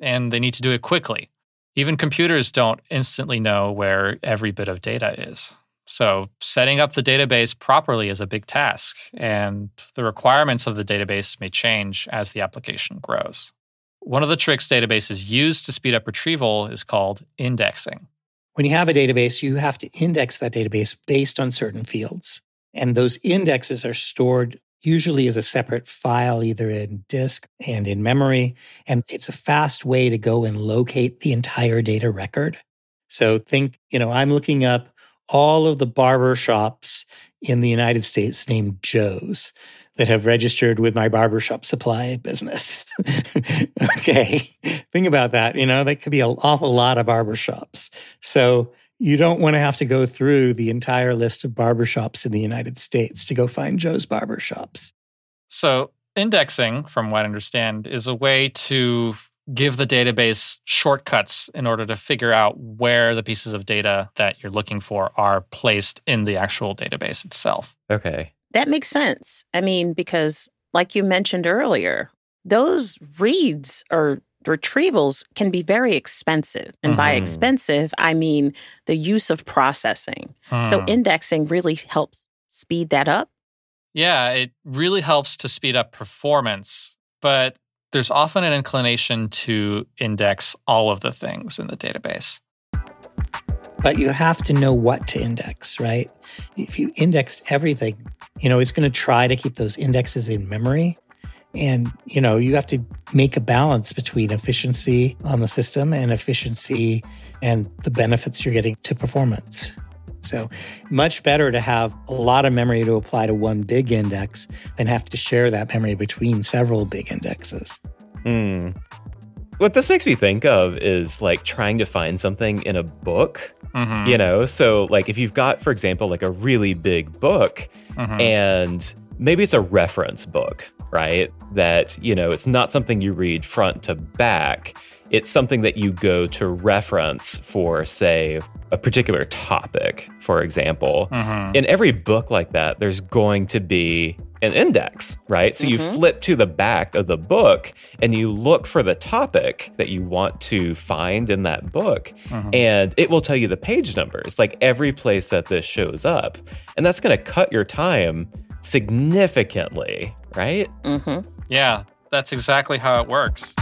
And 0.00 0.32
they 0.32 0.38
need 0.38 0.54
to 0.54 0.62
do 0.62 0.70
it 0.70 0.82
quickly. 0.82 1.30
Even 1.74 1.96
computers 1.96 2.52
don't 2.52 2.80
instantly 2.90 3.40
know 3.40 3.72
where 3.72 4.18
every 4.22 4.52
bit 4.52 4.68
of 4.68 4.80
data 4.80 5.20
is. 5.28 5.52
So, 5.86 6.28
setting 6.40 6.78
up 6.78 6.92
the 6.92 7.02
database 7.02 7.58
properly 7.58 8.08
is 8.08 8.20
a 8.20 8.26
big 8.26 8.46
task, 8.46 8.96
and 9.14 9.70
the 9.96 10.04
requirements 10.04 10.68
of 10.68 10.76
the 10.76 10.84
database 10.84 11.40
may 11.40 11.50
change 11.50 12.06
as 12.12 12.30
the 12.30 12.40
application 12.40 12.98
grows. 13.02 13.52
One 13.98 14.22
of 14.22 14.28
the 14.28 14.36
tricks 14.36 14.68
databases 14.68 15.28
use 15.28 15.64
to 15.64 15.72
speed 15.72 15.94
up 15.94 16.06
retrieval 16.06 16.68
is 16.68 16.84
called 16.84 17.24
indexing. 17.36 18.06
When 18.54 18.64
you 18.64 18.72
have 18.72 18.88
a 18.88 18.94
database, 18.94 19.42
you 19.42 19.56
have 19.56 19.78
to 19.78 19.88
index 19.88 20.38
that 20.38 20.52
database 20.52 20.96
based 21.06 21.40
on 21.40 21.50
certain 21.50 21.82
fields. 21.82 22.40
And 22.72 22.94
those 22.94 23.18
indexes 23.24 23.84
are 23.84 23.94
stored 23.94 24.60
usually 24.82 25.26
as 25.26 25.36
a 25.36 25.42
separate 25.42 25.86
file, 25.86 26.42
either 26.42 26.70
in 26.70 27.04
disk 27.08 27.48
and 27.66 27.86
in 27.86 28.02
memory. 28.02 28.54
And 28.86 29.04
it's 29.08 29.28
a 29.28 29.32
fast 29.32 29.84
way 29.84 30.08
to 30.08 30.18
go 30.18 30.44
and 30.44 30.56
locate 30.56 31.20
the 31.20 31.32
entire 31.32 31.82
data 31.82 32.10
record. 32.10 32.58
So 33.08 33.38
think, 33.38 33.78
you 33.90 33.98
know, 33.98 34.10
I'm 34.10 34.32
looking 34.32 34.64
up 34.64 34.88
all 35.28 35.66
of 35.66 35.78
the 35.78 35.86
barber 35.86 36.34
shops 36.34 37.06
in 37.42 37.60
the 37.60 37.68
United 37.68 38.04
States 38.04 38.48
named 38.48 38.78
Joe's 38.82 39.52
that 39.96 40.08
have 40.08 40.26
registered 40.26 40.78
with 40.78 40.94
my 40.94 41.08
barbershop 41.08 41.64
supply 41.64 42.16
business. 42.16 42.86
okay. 43.98 44.56
Think 44.92 45.06
about 45.06 45.32
that. 45.32 45.56
You 45.56 45.66
know, 45.66 45.84
that 45.84 45.96
could 45.96 46.12
be 46.12 46.20
an 46.20 46.36
awful 46.38 46.72
lot 46.72 46.98
of 46.98 47.06
barbershops. 47.06 47.90
So 48.20 48.72
you 49.00 49.16
don't 49.16 49.40
want 49.40 49.54
to 49.54 49.58
have 49.58 49.78
to 49.78 49.86
go 49.86 50.04
through 50.04 50.52
the 50.52 50.68
entire 50.68 51.14
list 51.14 51.42
of 51.42 51.52
barbershops 51.52 52.26
in 52.26 52.32
the 52.32 52.40
United 52.40 52.78
States 52.78 53.24
to 53.24 53.34
go 53.34 53.48
find 53.48 53.78
Joe's 53.78 54.04
barbershops. 54.04 54.92
So, 55.48 55.90
indexing, 56.14 56.84
from 56.84 57.10
what 57.10 57.22
I 57.22 57.24
understand, 57.24 57.86
is 57.86 58.06
a 58.06 58.14
way 58.14 58.50
to 58.50 59.14
give 59.52 59.78
the 59.78 59.86
database 59.86 60.60
shortcuts 60.66 61.48
in 61.54 61.66
order 61.66 61.86
to 61.86 61.96
figure 61.96 62.32
out 62.32 62.58
where 62.58 63.14
the 63.14 63.22
pieces 63.22 63.54
of 63.54 63.64
data 63.64 64.10
that 64.16 64.42
you're 64.42 64.52
looking 64.52 64.80
for 64.80 65.10
are 65.16 65.40
placed 65.40 66.02
in 66.06 66.24
the 66.24 66.36
actual 66.36 66.76
database 66.76 67.24
itself. 67.24 67.74
Okay. 67.90 68.34
That 68.52 68.68
makes 68.68 68.88
sense. 68.88 69.44
I 69.54 69.62
mean, 69.62 69.94
because 69.94 70.50
like 70.74 70.94
you 70.94 71.02
mentioned 71.02 71.46
earlier, 71.46 72.10
those 72.44 72.98
reads 73.18 73.82
or 73.90 74.20
retrievals 74.44 75.24
can 75.34 75.50
be 75.50 75.62
very 75.62 75.94
expensive. 75.94 76.74
And 76.82 76.96
by 76.96 77.14
Mhm. 77.14 77.18
expensive, 77.18 77.92
I 77.98 78.14
mean 78.14 78.54
the 78.86 78.96
use 78.96 79.30
of 79.30 79.44
processing. 79.44 80.34
So 80.64 80.80
Hmm. 80.80 80.88
indexing 80.88 81.46
really 81.46 81.74
helps 81.74 82.28
speed 82.48 82.90
that 82.90 83.08
up. 83.08 83.30
Yeah, 83.92 84.30
it 84.30 84.52
really 84.64 85.00
helps 85.00 85.36
to 85.38 85.48
speed 85.48 85.76
up 85.76 85.92
performance, 85.92 86.96
but 87.20 87.56
there's 87.92 88.10
often 88.10 88.44
an 88.44 88.52
inclination 88.52 89.28
to 89.28 89.86
index 89.98 90.54
all 90.66 90.90
of 90.90 91.00
the 91.00 91.12
things 91.12 91.58
in 91.58 91.66
the 91.66 91.76
database. 91.76 92.40
But 93.82 93.98
you 93.98 94.10
have 94.10 94.38
to 94.44 94.52
know 94.52 94.72
what 94.72 95.08
to 95.08 95.20
index, 95.20 95.80
right? 95.80 96.10
If 96.56 96.78
you 96.78 96.92
index 96.96 97.42
everything, 97.48 97.96
you 98.38 98.48
know, 98.48 98.60
it's 98.60 98.72
going 98.72 98.90
to 98.90 98.96
try 98.96 99.26
to 99.26 99.34
keep 99.36 99.56
those 99.56 99.76
indexes 99.76 100.28
in 100.28 100.48
memory. 100.48 100.96
And, 101.54 101.92
you 102.06 102.20
know, 102.20 102.36
you 102.36 102.54
have 102.54 102.66
to 102.66 102.78
make 103.12 103.36
a 103.36 103.40
balance 103.40 103.92
between 103.92 104.30
efficiency 104.30 105.16
on 105.24 105.40
the 105.40 105.48
system 105.48 105.92
and 105.92 106.12
efficiency 106.12 107.02
and 107.42 107.68
the 107.82 107.90
benefits 107.90 108.44
you're 108.44 108.54
getting 108.54 108.76
to 108.84 108.94
performance. 108.94 109.72
So, 110.22 110.50
much 110.90 111.22
better 111.22 111.50
to 111.50 111.60
have 111.60 111.94
a 112.06 112.12
lot 112.12 112.44
of 112.44 112.52
memory 112.52 112.84
to 112.84 112.94
apply 112.94 113.26
to 113.26 113.34
one 113.34 113.62
big 113.62 113.90
index 113.90 114.46
than 114.76 114.86
have 114.86 115.04
to 115.06 115.16
share 115.16 115.50
that 115.50 115.72
memory 115.72 115.94
between 115.94 116.42
several 116.42 116.84
big 116.84 117.10
indexes. 117.10 117.78
Hmm. 118.24 118.70
what 119.56 119.74
this 119.74 119.90
makes 119.90 120.06
me 120.06 120.14
think 120.14 120.46
of 120.46 120.78
is 120.78 121.20
like 121.20 121.42
trying 121.42 121.76
to 121.78 121.84
find 121.84 122.18
something 122.18 122.62
in 122.62 122.76
a 122.76 122.82
book, 122.82 123.54
Mhm. 123.74 124.08
you 124.08 124.16
know? 124.16 124.46
So, 124.46 124.86
like, 124.90 125.10
if 125.10 125.18
you've 125.18 125.34
got, 125.34 125.60
for 125.60 125.70
example, 125.70 126.08
like 126.08 126.22
a 126.22 126.30
really 126.30 126.72
big 126.72 127.20
book 127.20 127.68
Mhm. 127.96 128.20
and 128.22 128.94
maybe 129.18 129.42
it's 129.42 129.52
a 129.52 129.60
reference 129.60 130.24
book, 130.24 130.70
right? 130.90 131.32
That, 131.52 131.96
you 132.02 132.14
know, 132.14 132.30
it's 132.30 132.46
not 132.46 132.72
something 132.72 133.00
you 133.00 133.12
read 133.12 133.44
front 133.44 133.82
to 133.84 133.94
back. 133.94 134.76
It's 135.10 135.28
something 135.28 135.62
that 135.62 135.76
you 135.76 135.90
go 135.92 136.26
to 136.28 136.46
reference 136.46 137.38
for, 137.38 137.84
say, 137.84 138.40
a 138.70 138.78
particular 138.78 139.24
topic, 139.24 140.08
for 140.20 140.40
example. 140.42 141.08
Mhm. 141.10 141.56
In 141.56 141.66
every 141.66 141.90
book 141.90 142.30
like 142.30 142.52
that, 142.52 142.78
there's 142.78 143.00
going 143.00 143.48
to 143.48 143.58
be 143.60 144.16
an 144.42 144.52
index, 144.52 145.18
right? 145.28 145.54
So 145.56 145.66
you 145.66 145.78
Mhm. 145.78 145.94
flip 145.94 146.20
to 146.22 146.36
the 146.36 146.46
back 146.46 146.94
of 146.94 147.08
the 147.08 147.18
book 147.18 147.72
and 148.00 148.14
you 148.14 148.30
look 148.30 148.66
for 148.66 148.82
the 148.82 148.94
topic 148.94 149.70
that 149.76 149.88
you 149.88 150.02
want 150.02 150.40
to 150.42 150.74
find 150.76 151.28
in 151.28 151.42
that 151.42 151.72
book, 151.72 152.12
Mhm. 152.30 152.54
and 152.54 152.94
it 152.96 153.10
will 153.10 153.20
tell 153.20 153.36
you 153.36 153.48
the 153.48 153.56
page 153.56 153.96
numbers, 153.96 154.38
like 154.38 154.56
every 154.60 154.92
place 154.92 155.28
that 155.28 155.46
this 155.46 155.64
shows 155.64 156.04
up. 156.04 156.38
And 156.76 156.86
that's 156.86 157.00
going 157.00 157.14
to 157.16 157.22
cut 157.22 157.52
your 157.52 157.64
time 157.64 158.28
significantly, 158.60 160.14
right? 160.34 160.68
Mm-hmm. 160.82 161.28
Yeah, 161.48 161.84
that's 162.10 162.32
exactly 162.32 162.78
how 162.78 163.00
it 163.02 163.08
works. 163.08 163.54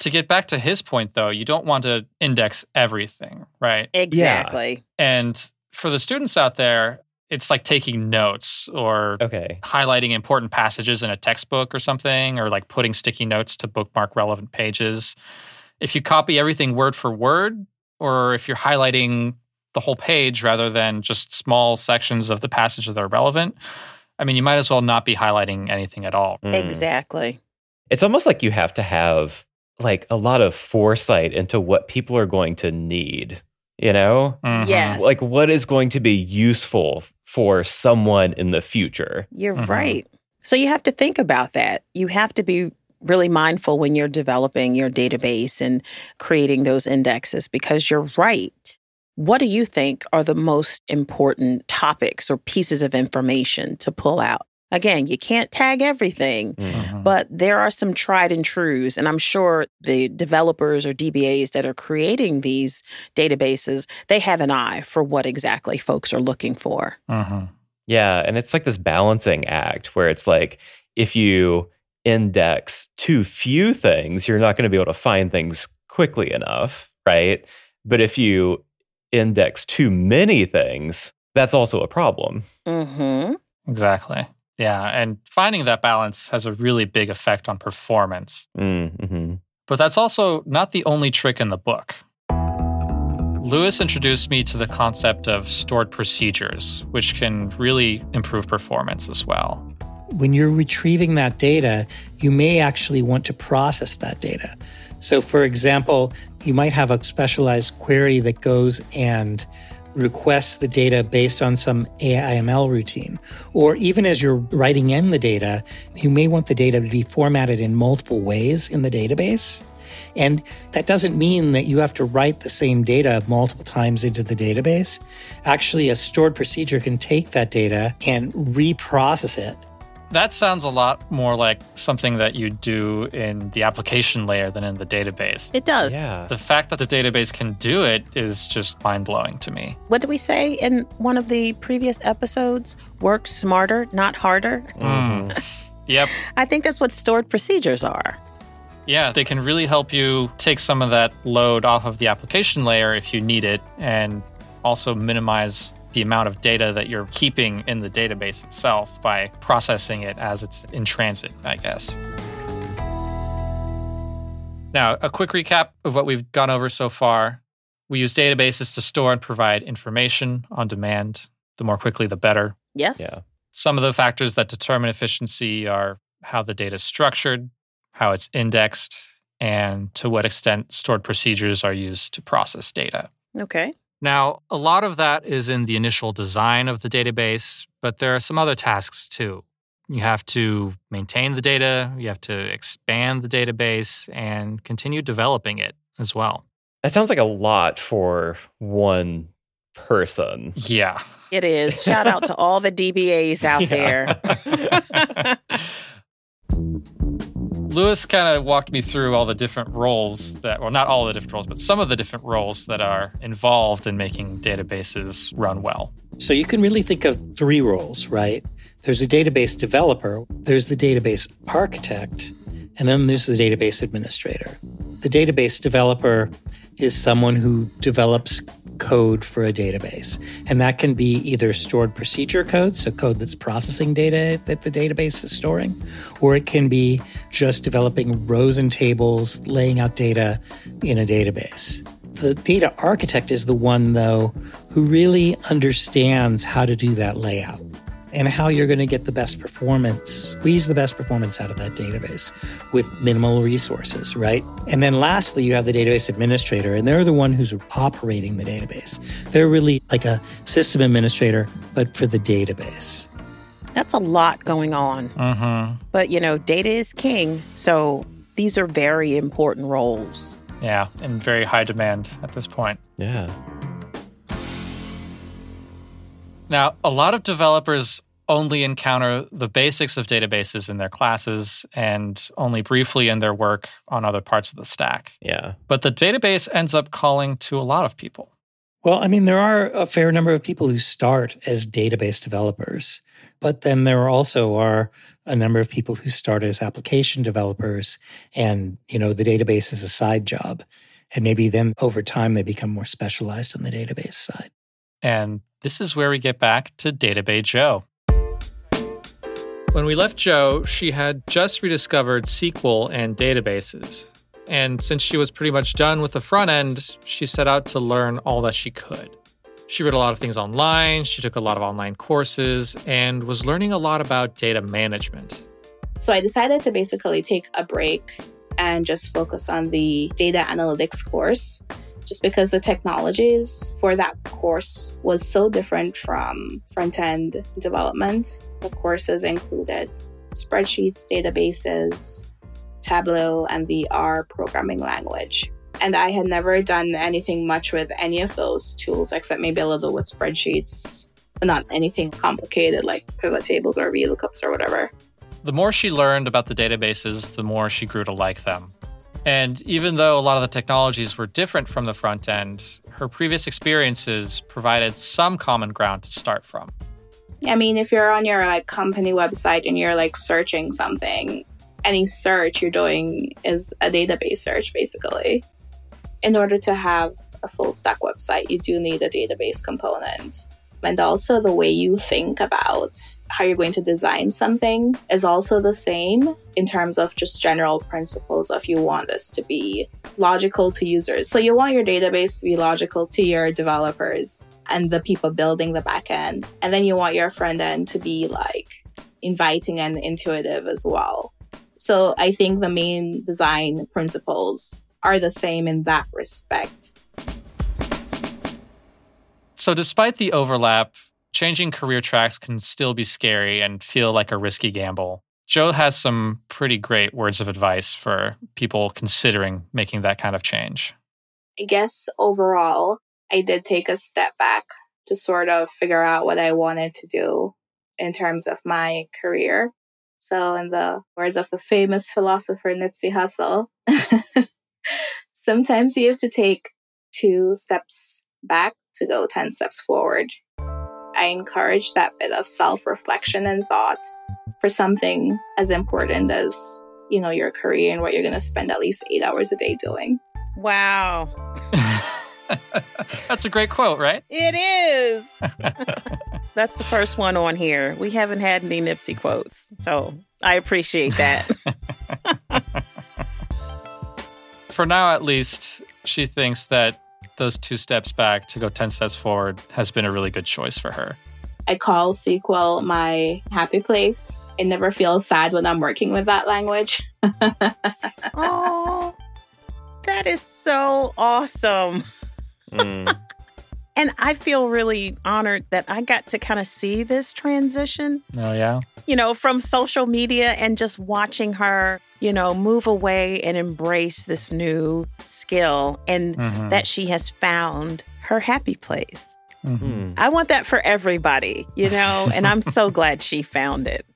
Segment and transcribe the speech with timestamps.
[0.00, 3.88] To get back to his point, though, you don't want to index everything, right?
[3.92, 4.84] Exactly.
[4.96, 9.58] And for the students out there, it's like taking notes or Okay.
[9.62, 14.14] highlighting important passages in a textbook or something, or like putting sticky notes to bookmark
[14.16, 15.14] relevant pages.
[15.80, 17.66] If you copy everything word for word,
[17.98, 19.34] or if you're highlighting
[19.74, 23.54] the whole page rather than just small sections of the passage that are relevant,
[24.18, 26.38] I mean, you might as well not be highlighting anything at all.
[26.44, 26.54] Mm.
[26.54, 27.38] Exactly.
[27.90, 29.44] It's almost like you have to have
[29.78, 33.40] like a lot of foresight into what people are going to need,
[33.78, 34.36] you know?
[34.44, 34.66] Mhm.
[34.68, 35.00] Yes.
[35.00, 39.28] Like what is going to be useful for someone in the future.
[39.30, 39.68] You're Mhm.
[39.68, 40.06] right.
[40.40, 41.84] So you have to think about that.
[41.94, 45.82] You have to be really mindful when you're developing your database and
[46.18, 48.78] creating those indexes because you're right.
[49.18, 54.20] What do you think are the most important topics or pieces of information to pull
[54.20, 54.42] out?
[54.70, 57.02] Again, you can't tag everything, Mhm.
[57.02, 58.96] but there are some tried and trues.
[58.96, 62.84] And I'm sure the developers or DBAs that are creating these
[63.16, 66.98] databases, they have an eye for what exactly folks are looking for.
[67.10, 67.48] Mhm.
[67.88, 70.58] Yeah, and it's like this balancing act where it's like
[70.94, 71.70] if you
[72.04, 76.92] index too few things, you're not going to be able to find things quickly enough,
[77.04, 77.44] right?
[77.84, 78.64] But if you
[79.12, 82.42] index too many things, that's also a problem.
[82.66, 83.34] Mm-hmm.
[83.70, 84.26] Exactly.
[84.58, 84.82] Yeah.
[84.82, 88.48] And finding that balance has a really big effect on performance.
[88.58, 89.34] Mm-hmm.
[89.66, 91.94] But that's also not the only trick in the book.
[93.40, 99.24] Lewis introduced me to the concept of stored procedures, which can really improve performance as
[99.24, 99.72] well.
[100.10, 101.86] When you're retrieving that data,
[102.18, 104.56] you may actually want to process that data.
[105.00, 106.12] So, for example,
[106.44, 109.46] you might have a specialized query that goes and
[109.94, 113.18] requests the data based on some AIML routine.
[113.52, 115.62] Or even as you're writing in the data,
[115.94, 119.62] you may want the data to be formatted in multiple ways in the database.
[120.16, 120.42] And
[120.72, 124.34] that doesn't mean that you have to write the same data multiple times into the
[124.34, 124.98] database.
[125.44, 129.56] Actually, a stored procedure can take that data and reprocess it
[130.10, 134.64] That sounds a lot more like something that you do in the application layer than
[134.64, 135.50] in the database.
[135.52, 135.92] It does.
[135.92, 136.26] Yeah.
[136.26, 139.76] The fact that the database can do it is just mind blowing to me.
[139.88, 142.76] What did we say in one of the previous episodes?
[143.00, 144.64] Work smarter, not harder.
[144.78, 145.42] Mm.
[145.88, 146.08] Yep.
[146.36, 148.18] I think that's what stored procedures are.
[148.86, 152.64] Yeah, they can really help you take some of that load off of the application
[152.64, 154.22] layer if you need it, and
[154.64, 160.02] also minimize the amount of data that you're keeping in the database itself by processing
[160.02, 161.96] it as it's in transit, I guess.
[164.74, 167.42] Now, a quick recap of what we've gone over so far.
[167.88, 171.26] We use databases to store and provide information on demand.
[171.56, 172.54] The more quickly, the better.
[172.74, 173.00] Yes.
[173.00, 173.20] Yeah.
[173.50, 177.48] Some of the factors that determine efficiency are how the data is structured,
[177.92, 178.98] how it's indexed,
[179.40, 183.08] and to what extent stored procedures are used to process data.
[183.38, 183.74] Okay.
[184.00, 188.14] Now, a lot of that is in the initial design of the database, but there
[188.14, 189.44] are some other tasks too.
[189.88, 195.58] You have to maintain the data, you have to expand the database, and continue developing
[195.58, 196.44] it as well.
[196.82, 199.28] That sounds like a lot for one
[199.74, 200.52] person.
[200.54, 201.02] Yeah.
[201.30, 201.82] It is.
[201.82, 204.20] Shout out to all the DBAs out there.
[207.68, 211.12] Lewis kind of walked me through all the different roles that, well, not all the
[211.12, 215.60] different roles, but some of the different roles that are involved in making databases run
[215.60, 215.92] well.
[216.16, 218.44] So you can really think of three roles, right?
[218.82, 222.32] There's a database developer, there's the database architect,
[222.78, 224.56] and then there's the database administrator.
[225.00, 226.30] The database developer
[226.78, 228.40] is someone who develops
[228.78, 230.18] code for a database.
[230.46, 234.70] And that can be either stored procedure code, so code that's processing data that the
[234.70, 235.74] database is storing,
[236.20, 240.40] or it can be just developing rows and tables, laying out data
[240.82, 241.86] in a database.
[242.14, 244.28] The data architect is the one, though,
[244.70, 247.60] who really understands how to do that layout.
[248.12, 251.56] And how you're going to get the best performance, squeeze the best performance out of
[251.58, 252.32] that database
[252.72, 254.42] with minimal resources, right?
[254.66, 258.44] And then lastly, you have the database administrator, and they're the one who's operating the
[258.44, 258.98] database.
[259.30, 263.08] They're really like a system administrator, but for the database.
[263.74, 265.08] That's a lot going on.
[265.10, 265.84] Mm-hmm.
[265.92, 267.42] But, you know, data is king.
[267.56, 270.36] So these are very important roles.
[270.60, 272.80] Yeah, and very high demand at this point.
[272.96, 273.30] Yeah.
[276.48, 282.28] Now, a lot of developers only encounter the basics of databases in their classes and
[282.36, 285.12] only briefly in their work on other parts of the stack.
[285.20, 285.54] Yeah.
[285.66, 288.32] But the database ends up calling to a lot of people.
[288.84, 293.02] Well, I mean, there are a fair number of people who start as database developers,
[293.40, 294.90] but then there also are
[295.26, 297.98] a number of people who start as application developers,
[298.34, 300.62] and you know, the database is a side job,
[301.14, 304.50] and maybe then over time they become more specialized on the database side.
[305.02, 307.84] And this is where we get back to Database Joe.
[309.72, 314.10] When we left Joe, she had just rediscovered SQL and databases.
[314.48, 317.78] And since she was pretty much done with the front end, she set out to
[317.78, 319.10] learn all that she could.
[319.66, 323.24] She read a lot of things online, she took a lot of online courses, and
[323.24, 325.46] was learning a lot about data management.
[325.98, 328.22] So I decided to basically take a break
[328.56, 331.62] and just focus on the data analytics course
[332.08, 338.48] just because the technologies for that course was so different from front end development.
[338.60, 339.90] The courses included
[340.30, 342.30] spreadsheets, databases,
[342.80, 345.52] Tableau, and the R programming language.
[345.80, 349.66] And I had never done anything much with any of those tools except maybe a
[349.66, 354.90] little with spreadsheets, but not anything complicated like pivot tables or VLOOKUPs or whatever.
[355.44, 358.72] The more she learned about the databases, the more she grew to like them.
[359.28, 363.08] And even though a lot of the technologies were different from the front end, her
[363.08, 366.70] previous experiences provided some common ground to start from.
[367.46, 371.44] I mean, if you're on your like company website and you're like searching something,
[371.84, 375.44] any search you're doing is a database search basically.
[376.22, 380.38] In order to have a full stack website, you do need a database component
[380.82, 385.60] and also the way you think about how you're going to design something is also
[385.60, 390.70] the same in terms of just general principles of you want this to be logical
[390.72, 391.28] to users.
[391.28, 395.72] So you want your database to be logical to your developers and the people building
[395.72, 396.46] the backend.
[396.62, 398.68] And then you want your front end to be like
[399.22, 401.32] inviting and intuitive as well.
[401.76, 407.00] So I think the main design principles are the same in that respect.
[409.58, 410.94] So, despite the overlap,
[411.32, 415.24] changing career tracks can still be scary and feel like a risky gamble.
[415.48, 420.44] Joe has some pretty great words of advice for people considering making that kind of
[420.44, 420.94] change.
[421.58, 422.98] I guess overall,
[423.32, 424.64] I did take a step back
[425.08, 427.54] to sort of figure out what I wanted to do
[427.98, 429.72] in terms of my career.
[430.18, 433.66] So, in the words of the famous philosopher Nipsey Hussle,
[435.32, 436.70] sometimes you have to take
[437.12, 440.30] two steps back to go 10 steps forward.
[440.58, 443.98] I encourage that bit of self reflection and thought
[444.60, 448.70] for something as important as, you know, your career and what you're going to spend
[448.70, 450.18] at least eight hours a day doing.
[450.56, 451.28] Wow.
[453.28, 454.24] That's a great quote, right?
[454.30, 455.24] It is.
[456.54, 457.94] That's the first one on here.
[457.98, 461.48] We haven't had any Nipsey quotes, so I appreciate that.
[464.70, 467.00] For now, at least, she thinks that
[467.38, 470.78] those two steps back to go 10 steps forward has been a really good choice
[470.78, 471.16] for her.
[471.66, 474.38] I call SQL my happy place.
[474.58, 477.02] It never feels sad when I'm working with that language.
[478.34, 479.14] oh,
[480.04, 482.04] that is so awesome.
[482.72, 483.18] Mm.
[483.98, 488.22] And I feel really honored that I got to kind of see this transition.
[488.36, 488.78] Oh, yeah.
[489.08, 494.22] You know, from social media and just watching her, you know, move away and embrace
[494.22, 496.68] this new skill and mm-hmm.
[496.68, 499.36] that she has found her happy place.
[499.64, 500.12] Mm-hmm.
[500.16, 504.06] I want that for everybody, you know, and I'm so glad she found it.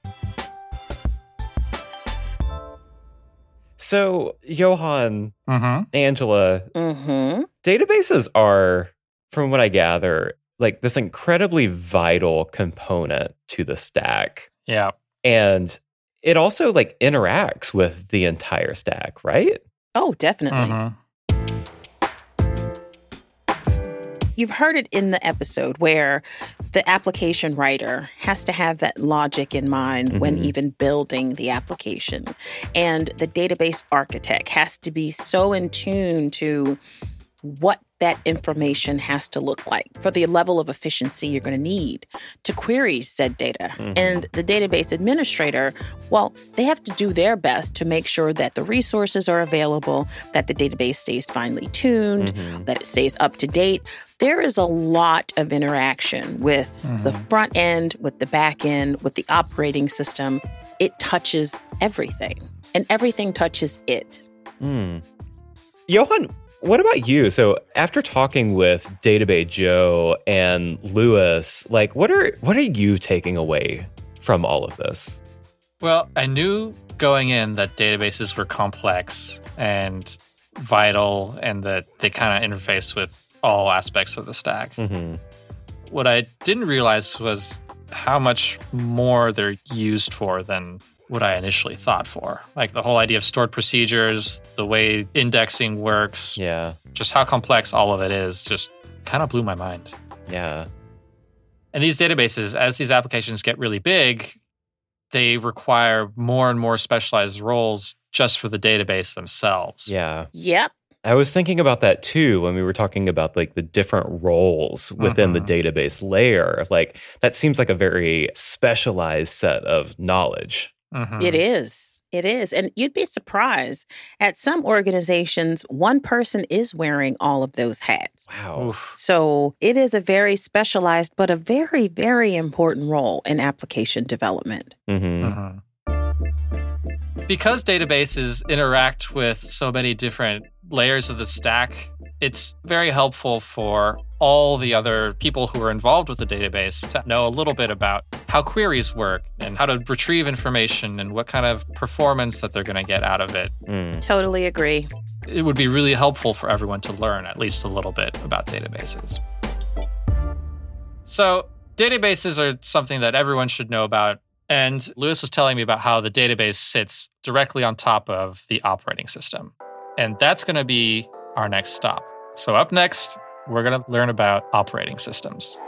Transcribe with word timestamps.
So, 3.79 4.37
Johan, 4.45 5.33
mm-hmm. 5.49 5.83
Angela, 5.92 6.62
mm-hmm. 6.73 7.42
databases 7.64 8.29
are 8.33 8.90
from 9.33 9.51
what 9.51 9.61
I 9.61 9.68
gather, 9.68 10.35
like 10.59 10.83
this 10.83 10.97
incredibly 10.97 11.66
vital 11.66 12.45
component 12.45 13.35
to 13.49 13.64
the 13.64 13.77
stack. 13.77 14.51
Yeah. 14.66 14.92
And 15.25 15.79
it 16.23 16.37
also 16.37 16.73
like 16.73 16.99
interacts 17.01 17.75
with 17.75 18.09
the 18.09 18.27
entire 18.27 18.75
stack, 18.75 19.25
right? 19.25 19.61
Oh, 19.95 20.14
definitely. 20.18 20.71
Mm-hmm. 20.71 20.99
You've 24.35 24.51
heard 24.51 24.77
it 24.77 24.88
in 24.92 25.11
the 25.11 25.25
episode 25.27 25.77
where 25.79 26.23
the 26.73 26.88
application 26.88 27.55
writer 27.55 28.09
has 28.18 28.45
to 28.45 28.53
have 28.53 28.79
that 28.79 28.99
logic 28.99 29.55
in 29.55 29.68
mind 29.68 30.09
mm-hmm. 30.09 30.18
when 30.21 30.38
even 30.38 30.71
building 30.71 31.35
the 31.35 31.51
application. 31.51 32.25
And 32.75 33.12
the 33.18 33.27
database 33.27 33.83
architect 33.92 34.49
has 34.49 34.79
to 34.79 34.90
be 34.90 35.11
so 35.11 35.53
in 35.53 35.68
tune 35.68 36.31
to 36.33 36.79
what 37.42 37.81
that 37.98 38.18
information 38.24 38.98
has 38.98 39.28
to 39.28 39.38
look 39.38 39.64
like 39.70 39.87
for 40.00 40.11
the 40.11 40.26
level 40.26 40.59
of 40.59 40.68
efficiency 40.68 41.28
you're 41.28 41.40
going 41.40 41.57
to 41.57 41.62
need 41.62 42.07
to 42.42 42.52
query 42.52 43.00
said 43.00 43.37
data. 43.37 43.70
Mm-hmm. 43.74 43.92
And 43.96 44.26
the 44.33 44.42
database 44.42 44.90
administrator, 44.90 45.72
well, 46.11 46.33
they 46.55 46.64
have 46.64 46.83
to 46.85 46.92
do 46.92 47.12
their 47.12 47.37
best 47.37 47.74
to 47.76 47.85
make 47.85 48.07
sure 48.07 48.33
that 48.33 48.55
the 48.55 48.62
resources 48.62 49.28
are 49.28 49.40
available, 49.40 50.09
that 50.33 50.46
the 50.46 50.55
database 50.55 50.96
stays 50.96 51.26
finely 51.26 51.66
tuned, 51.68 52.35
mm-hmm. 52.35 52.64
that 52.64 52.81
it 52.81 52.87
stays 52.87 53.16
up 53.20 53.37
to 53.37 53.46
date. 53.46 53.88
There 54.18 54.40
is 54.40 54.57
a 54.57 54.64
lot 54.64 55.33
of 55.37 55.52
interaction 55.52 56.40
with 56.40 56.83
mm-hmm. 56.85 57.02
the 57.05 57.12
front 57.28 57.57
end, 57.57 57.96
with 58.00 58.18
the 58.18 58.26
back 58.26 58.64
end, 58.64 59.00
with 59.02 59.14
the 59.14 59.24
operating 59.28 59.88
system. 59.88 60.40
It 60.78 60.96
touches 60.98 61.64
everything, 61.81 62.40
and 62.74 62.85
everything 62.90 63.33
touches 63.33 63.81
it. 63.87 64.22
Mm. 64.61 65.05
Johan, 65.88 66.28
what 66.62 66.81
about 66.81 67.09
you? 67.09 67.31
So 67.31 67.59
after 67.75 68.03
talking 68.03 68.55
with 68.55 68.85
Database 69.03 69.48
Joe 69.48 70.16
and 70.27 70.79
Lewis, 70.83 71.68
like 71.70 71.94
what 71.94 72.11
are 72.11 72.33
what 72.40 72.57
are 72.57 72.61
you 72.61 72.98
taking 72.98 73.37
away 73.37 73.87
from 74.20 74.44
all 74.44 74.64
of 74.64 74.77
this? 74.77 75.20
Well, 75.81 76.09
I 76.14 76.27
knew 76.27 76.72
going 76.98 77.31
in 77.31 77.57
that 77.57 77.77
databases 77.77 78.37
were 78.37 78.44
complex 78.44 79.40
and 79.59 80.16
vital 80.61 81.37
and 81.42 81.64
that 81.64 81.87
they 81.98 82.11
kind 82.11 82.44
of 82.44 82.48
interface 82.48 82.94
with 82.94 83.37
all 83.42 83.70
aspects 83.70 84.16
of 84.16 84.27
the 84.27 84.35
stack. 84.35 84.72
Mm-hmm. 84.77 85.16
What 85.90 86.07
I 86.07 86.27
didn't 86.44 86.66
realize 86.66 87.18
was 87.18 87.61
how 87.90 88.20
much 88.20 88.61
more 88.72 89.33
they're 89.33 89.57
used 89.72 90.14
for 90.14 90.44
than 90.44 90.79
what 91.12 91.22
I 91.22 91.37
initially 91.37 91.77
thought 91.77 92.07
for. 92.07 92.40
Like 92.57 92.72
the 92.72 92.81
whole 92.81 92.96
idea 92.96 93.18
of 93.18 93.22
stored 93.22 93.53
procedures, 93.53 94.40
the 94.57 94.64
way 94.64 95.07
indexing 95.12 95.79
works. 95.79 96.38
Yeah. 96.38 96.72
Just 96.94 97.12
how 97.12 97.27
complex 97.27 97.75
all 97.75 97.92
of 97.92 98.01
it 98.01 98.11
is 98.11 98.46
just 98.46 98.70
kind 99.05 99.22
of 99.22 99.29
blew 99.29 99.42
my 99.42 99.55
mind. 99.55 99.92
Yeah. 100.31 100.64
And 101.75 101.83
these 101.83 101.98
databases, 101.98 102.59
as 102.59 102.79
these 102.79 102.90
applications 102.90 103.42
get 103.42 103.59
really 103.59 103.79
big, 103.79 104.33
they 105.11 105.37
require 105.37 106.11
more 106.16 106.48
and 106.48 106.59
more 106.59 106.79
specialized 106.79 107.40
roles 107.40 107.94
just 108.11 108.38
for 108.38 108.48
the 108.48 108.59
database 108.59 109.14
themselves. 109.14 109.88
Yeah. 109.88 110.27
Yep. 110.33 110.72
I 111.05 111.14
was 111.14 111.31
thinking 111.31 111.61
about 111.61 111.83
that 111.83 112.03
too 112.03 112.40
when 112.40 112.55
we 112.55 112.62
were 112.62 112.72
talking 112.72 113.07
about 113.07 113.37
like 113.37 113.55
the 113.55 113.61
different 113.61 114.07
roles 114.22 114.92
within 114.92 115.35
mm-hmm. 115.35 115.44
the 115.44 115.62
database 115.62 116.01
layer. 116.01 116.66
Like 116.70 116.96
that 117.20 117.35
seems 117.35 117.59
like 117.59 117.68
a 117.68 117.75
very 117.75 118.31
specialized 118.35 119.35
set 119.35 119.62
of 119.64 119.98
knowledge. 119.98 120.72
Mm-hmm. 120.92 121.20
It 121.22 121.35
is. 121.35 122.00
It 122.12 122.26
is. 122.26 122.52
And 122.52 122.70
you'd 122.76 122.92
be 122.92 123.07
surprised 123.07 123.87
at 124.20 124.37
some 124.37 124.64
organizations, 124.66 125.62
one 125.68 125.98
person 126.00 126.44
is 126.50 126.74
wearing 126.74 127.16
all 127.20 127.42
of 127.42 127.52
those 127.52 127.81
hats. 127.81 128.28
Wow. 128.28 128.68
Oof. 128.68 128.90
So 128.92 129.55
it 129.61 129.78
is 129.78 129.94
a 129.94 130.00
very 130.00 130.37
specialized, 130.37 131.14
but 131.16 131.31
a 131.31 131.37
very, 131.37 131.88
very 131.88 132.37
important 132.37 132.90
role 132.90 133.22
in 133.24 133.40
application 133.40 134.05
development. 134.05 134.74
Mm-hmm. 134.88 135.24
Uh-huh. 135.24 135.52
Because 137.26 137.64
databases 137.64 138.46
interact 138.48 139.14
with 139.14 139.42
so 139.42 139.72
many 139.72 139.94
different 139.94 140.44
layers 140.72 141.11
of 141.11 141.18
the 141.18 141.26
stack, 141.26 141.90
it's 142.20 142.54
very 142.64 142.90
helpful 142.90 143.40
for 143.40 143.98
all 144.18 144.56
the 144.56 144.74
other 144.74 145.14
people 145.14 145.48
who 145.48 145.61
are 145.61 145.70
involved 145.70 146.08
with 146.08 146.18
the 146.18 146.26
database 146.26 146.87
to 146.88 147.02
know 147.06 147.26
a 147.26 147.28
little 147.28 147.54
bit 147.54 147.70
about 147.70 148.04
how 148.28 148.42
queries 148.42 148.94
work 148.94 149.22
and 149.40 149.58
how 149.58 149.66
to 149.66 149.82
retrieve 149.88 150.26
information 150.26 151.00
and 151.00 151.12
what 151.12 151.26
kind 151.26 151.44
of 151.44 151.68
performance 151.74 152.40
that 152.40 152.52
they're 152.52 152.62
going 152.62 152.76
to 152.76 152.85
get 152.85 153.02
out 153.02 153.20
of 153.20 153.35
it. 153.35 153.50
Mm. 153.66 154.00
Totally 154.00 154.46
agree. 154.46 154.88
It 155.26 155.42
would 155.42 155.56
be 155.56 155.68
really 155.68 155.94
helpful 155.94 156.32
for 156.32 156.48
everyone 156.48 156.80
to 156.82 156.92
learn 156.92 157.26
at 157.26 157.38
least 157.38 157.64
a 157.64 157.68
little 157.68 157.92
bit 157.92 158.16
about 158.24 158.46
databases. 158.46 159.18
So, 161.04 161.48
databases 161.76 162.38
are 162.38 162.58
something 162.62 163.00
that 163.00 163.14
everyone 163.14 163.48
should 163.48 163.70
know 163.70 163.85
about. 163.85 164.20
And 164.48 164.87
Lewis 164.96 165.22
was 165.22 165.30
telling 165.30 165.56
me 165.56 165.62
about 165.62 165.80
how 165.80 166.00
the 166.00 166.11
database 166.11 166.56
sits 166.56 167.11
directly 167.22 167.64
on 167.64 167.74
top 167.74 168.08
of 168.08 168.44
the 168.48 168.62
operating 168.62 169.08
system. 169.08 169.54
And 169.98 170.18
that's 170.18 170.44
going 170.44 170.57
to 170.57 170.64
be 170.64 171.09
our 171.37 171.48
next 171.48 171.74
stop. 171.74 172.05
So, 172.35 172.55
up 172.55 172.72
next, 172.72 173.18
we're 173.48 173.62
going 173.62 173.83
to 173.83 173.90
learn 173.90 174.09
about 174.09 174.46
operating 174.52 174.98
systems. 174.98 175.59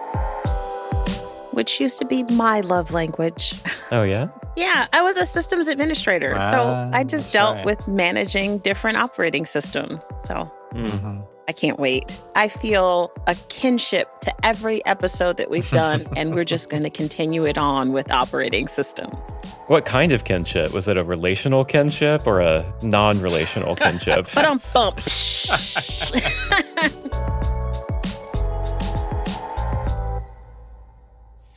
Which 1.54 1.80
used 1.80 1.98
to 1.98 2.04
be 2.04 2.22
my 2.24 2.60
love 2.60 2.90
language. 2.90 3.54
Oh, 3.90 4.02
yeah? 4.02 4.28
yeah, 4.56 4.86
I 4.92 5.02
was 5.02 5.16
a 5.16 5.26
systems 5.26 5.68
administrator. 5.68 6.36
so 6.42 6.90
I 6.92 7.04
just 7.04 7.32
dealt 7.32 7.56
right. 7.56 7.66
with 7.66 7.88
managing 7.88 8.58
different 8.58 8.98
operating 8.98 9.46
systems. 9.46 10.04
So 10.20 10.50
mm-hmm. 10.72 11.20
I 11.46 11.52
can't 11.52 11.78
wait. 11.78 12.20
I 12.34 12.48
feel 12.48 13.12
a 13.26 13.34
kinship 13.48 14.20
to 14.22 14.46
every 14.46 14.84
episode 14.86 15.36
that 15.36 15.50
we've 15.50 15.70
done, 15.70 16.06
and 16.16 16.34
we're 16.34 16.44
just 16.44 16.70
going 16.70 16.84
to 16.84 16.90
continue 16.90 17.44
it 17.44 17.58
on 17.58 17.92
with 17.92 18.10
operating 18.10 18.66
systems. 18.68 19.26
What 19.66 19.84
kind 19.84 20.12
of 20.12 20.24
kinship? 20.24 20.72
Was 20.72 20.88
it 20.88 20.96
a 20.96 21.04
relational 21.04 21.64
kinship 21.64 22.26
or 22.26 22.40
a 22.40 22.64
non 22.82 23.20
relational 23.20 23.76
kinship? 23.76 24.28
but 24.34 24.46
I'm 24.46 24.60
bump. 24.72 25.00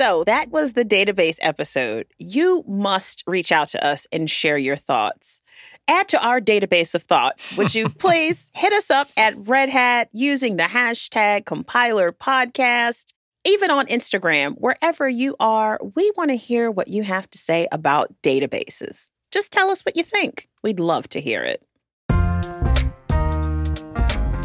So 0.08 0.24
that 0.24 0.52
was 0.52 0.72
the 0.72 0.86
database 0.86 1.38
episode. 1.42 2.06
You 2.18 2.64
must 2.66 3.26
reach 3.28 3.52
out 3.52 3.68
to 3.70 3.86
us 3.86 4.08
and 4.10 4.32
share 4.32 4.58
your 4.58 4.78
thoughts. 4.78 5.42
Add 5.90 6.08
to 6.10 6.26
our 6.26 6.40
database 6.40 6.96
of 6.96 7.04
thoughts. 7.04 7.58
Would 7.58 7.76
you 7.76 7.90
please 8.00 8.50
hit 8.56 8.72
us 8.72 8.90
up 8.90 9.10
at 9.18 9.36
Red 9.38 9.68
Hat 9.68 10.08
using 10.14 10.56
the 10.56 10.64
hashtag 10.64 11.46
compiler 11.46 12.14
podcast? 12.14 13.12
Even 13.44 13.70
on 13.70 13.86
Instagram, 13.88 14.56
wherever 14.58 15.10
you 15.10 15.36
are, 15.42 15.78
we 15.94 16.10
want 16.16 16.30
to 16.30 16.38
hear 16.38 16.72
what 16.72 16.88
you 16.88 17.04
have 17.04 17.30
to 17.32 17.38
say 17.38 17.68
about 17.74 18.14
databases. 18.24 19.10
Just 19.34 19.52
tell 19.52 19.70
us 19.70 19.82
what 19.82 19.98
you 19.98 20.04
think. 20.04 20.48
We'd 20.64 20.80
love 20.80 21.10
to 21.10 21.20
hear 21.20 21.44
it. 21.44 21.62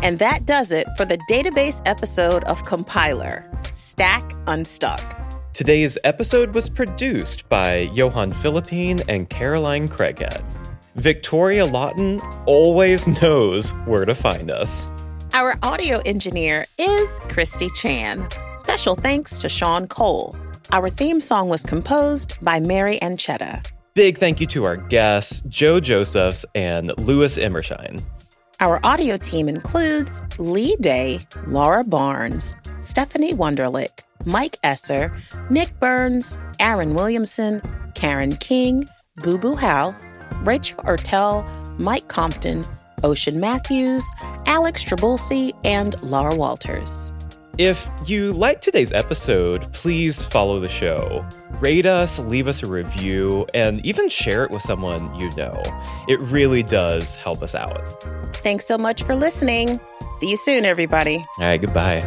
And 0.03 0.19
that 0.19 0.45
does 0.45 0.73
it 0.73 0.89
for 0.97 1.05
the 1.05 1.19
database 1.31 1.81
episode 1.87 2.43
of 2.45 2.65
Compiler 2.65 3.49
Stack 3.71 4.29
Unstuck. 4.49 5.22
Today's 5.55 5.99
episode 6.03 6.55
was 6.55 6.71
produced 6.71 7.47
by 7.51 7.91
Johan 7.93 8.33
Philippine 8.33 9.01
and 9.07 9.29
Caroline 9.29 9.87
Craighead. 9.87 10.43
Victoria 10.95 11.67
Lawton 11.67 12.23
always 12.47 13.07
knows 13.21 13.73
where 13.85 14.07
to 14.07 14.15
find 14.15 14.51
us. 14.51 14.91
Our 15.35 15.59
audio 15.63 16.01
engineer 16.07 16.65
is 16.79 17.21
Christy 17.29 17.69
Chan. 17.75 18.27
Special 18.53 18.97
thanks 18.97 19.37
to 19.41 19.51
Sean 19.51 19.87
Cole. 19.89 20.35
Our 20.71 20.89
theme 20.89 21.21
song 21.21 21.51
was 21.51 21.65
composed 21.65 22.43
by 22.43 22.59
Mary 22.59 22.99
Ancheta. 23.03 23.63
Big 23.93 24.17
thank 24.17 24.41
you 24.41 24.47
to 24.47 24.65
our 24.65 24.79
guests, 24.79 25.43
Joe 25.49 25.81
Josephs 25.81 26.47
and 26.55 26.95
Louis 26.97 27.37
Imershein. 27.37 28.03
Our 28.61 28.81
audio 28.85 29.19
team 29.19 29.49
includes 29.49 30.25
Lee 30.39 30.77
Day, 30.77 31.27
Laura 31.47 31.85
Barnes, 31.85 32.57
Stephanie 32.77 33.35
Wunderlich, 33.35 33.91
Mike 34.25 34.59
Esser, 34.63 35.17
Nick 35.51 35.79
Burns, 35.81 36.39
Aaron 36.61 36.95
Williamson, 36.95 37.63
Karen 37.95 38.37
King, 38.37 38.89
Boo 39.17 39.39
Boo 39.39 39.57
Howse, 39.57 40.15
Rachel 40.43 40.83
Ertel, 40.85 41.47
Mike 41.79 42.09
Compton, 42.09 42.65
Ocean 43.03 43.41
Matthews, 43.41 44.05
Alex 44.47 44.85
Traboulsi, 44.85 45.53
and 45.65 46.01
Laura 46.03 46.35
Walters. 46.35 47.13
If 47.59 47.87
you 48.07 48.33
like 48.33 48.63
today's 48.63 48.93
episode, 48.93 49.71
please 49.75 50.23
follow 50.23 50.59
the 50.59 50.71
show. 50.71 51.27
Rate 51.61 51.85
us, 51.85 52.19
leave 52.19 52.49
us 52.49 52.63
a 52.63 52.67
review, 52.67 53.47
and 53.53 53.85
even 53.85 54.09
share 54.09 54.45
it 54.45 54.51
with 54.51 54.63
someone 54.63 55.15
you 55.17 55.31
know. 55.37 55.63
It 56.09 56.19
really 56.21 56.63
does 56.63 57.15
help 57.15 57.43
us 57.43 57.55
out. 57.55 57.87
Thanks 58.37 58.67
so 58.67 58.79
much 58.79 59.03
for 59.03 59.15
listening. 59.15 59.79
See 60.19 60.31
you 60.31 60.39
soon, 60.39 60.65
everybody. 60.65 61.17
All 61.39 61.45
right, 61.45 61.61
goodbye. 61.61 62.01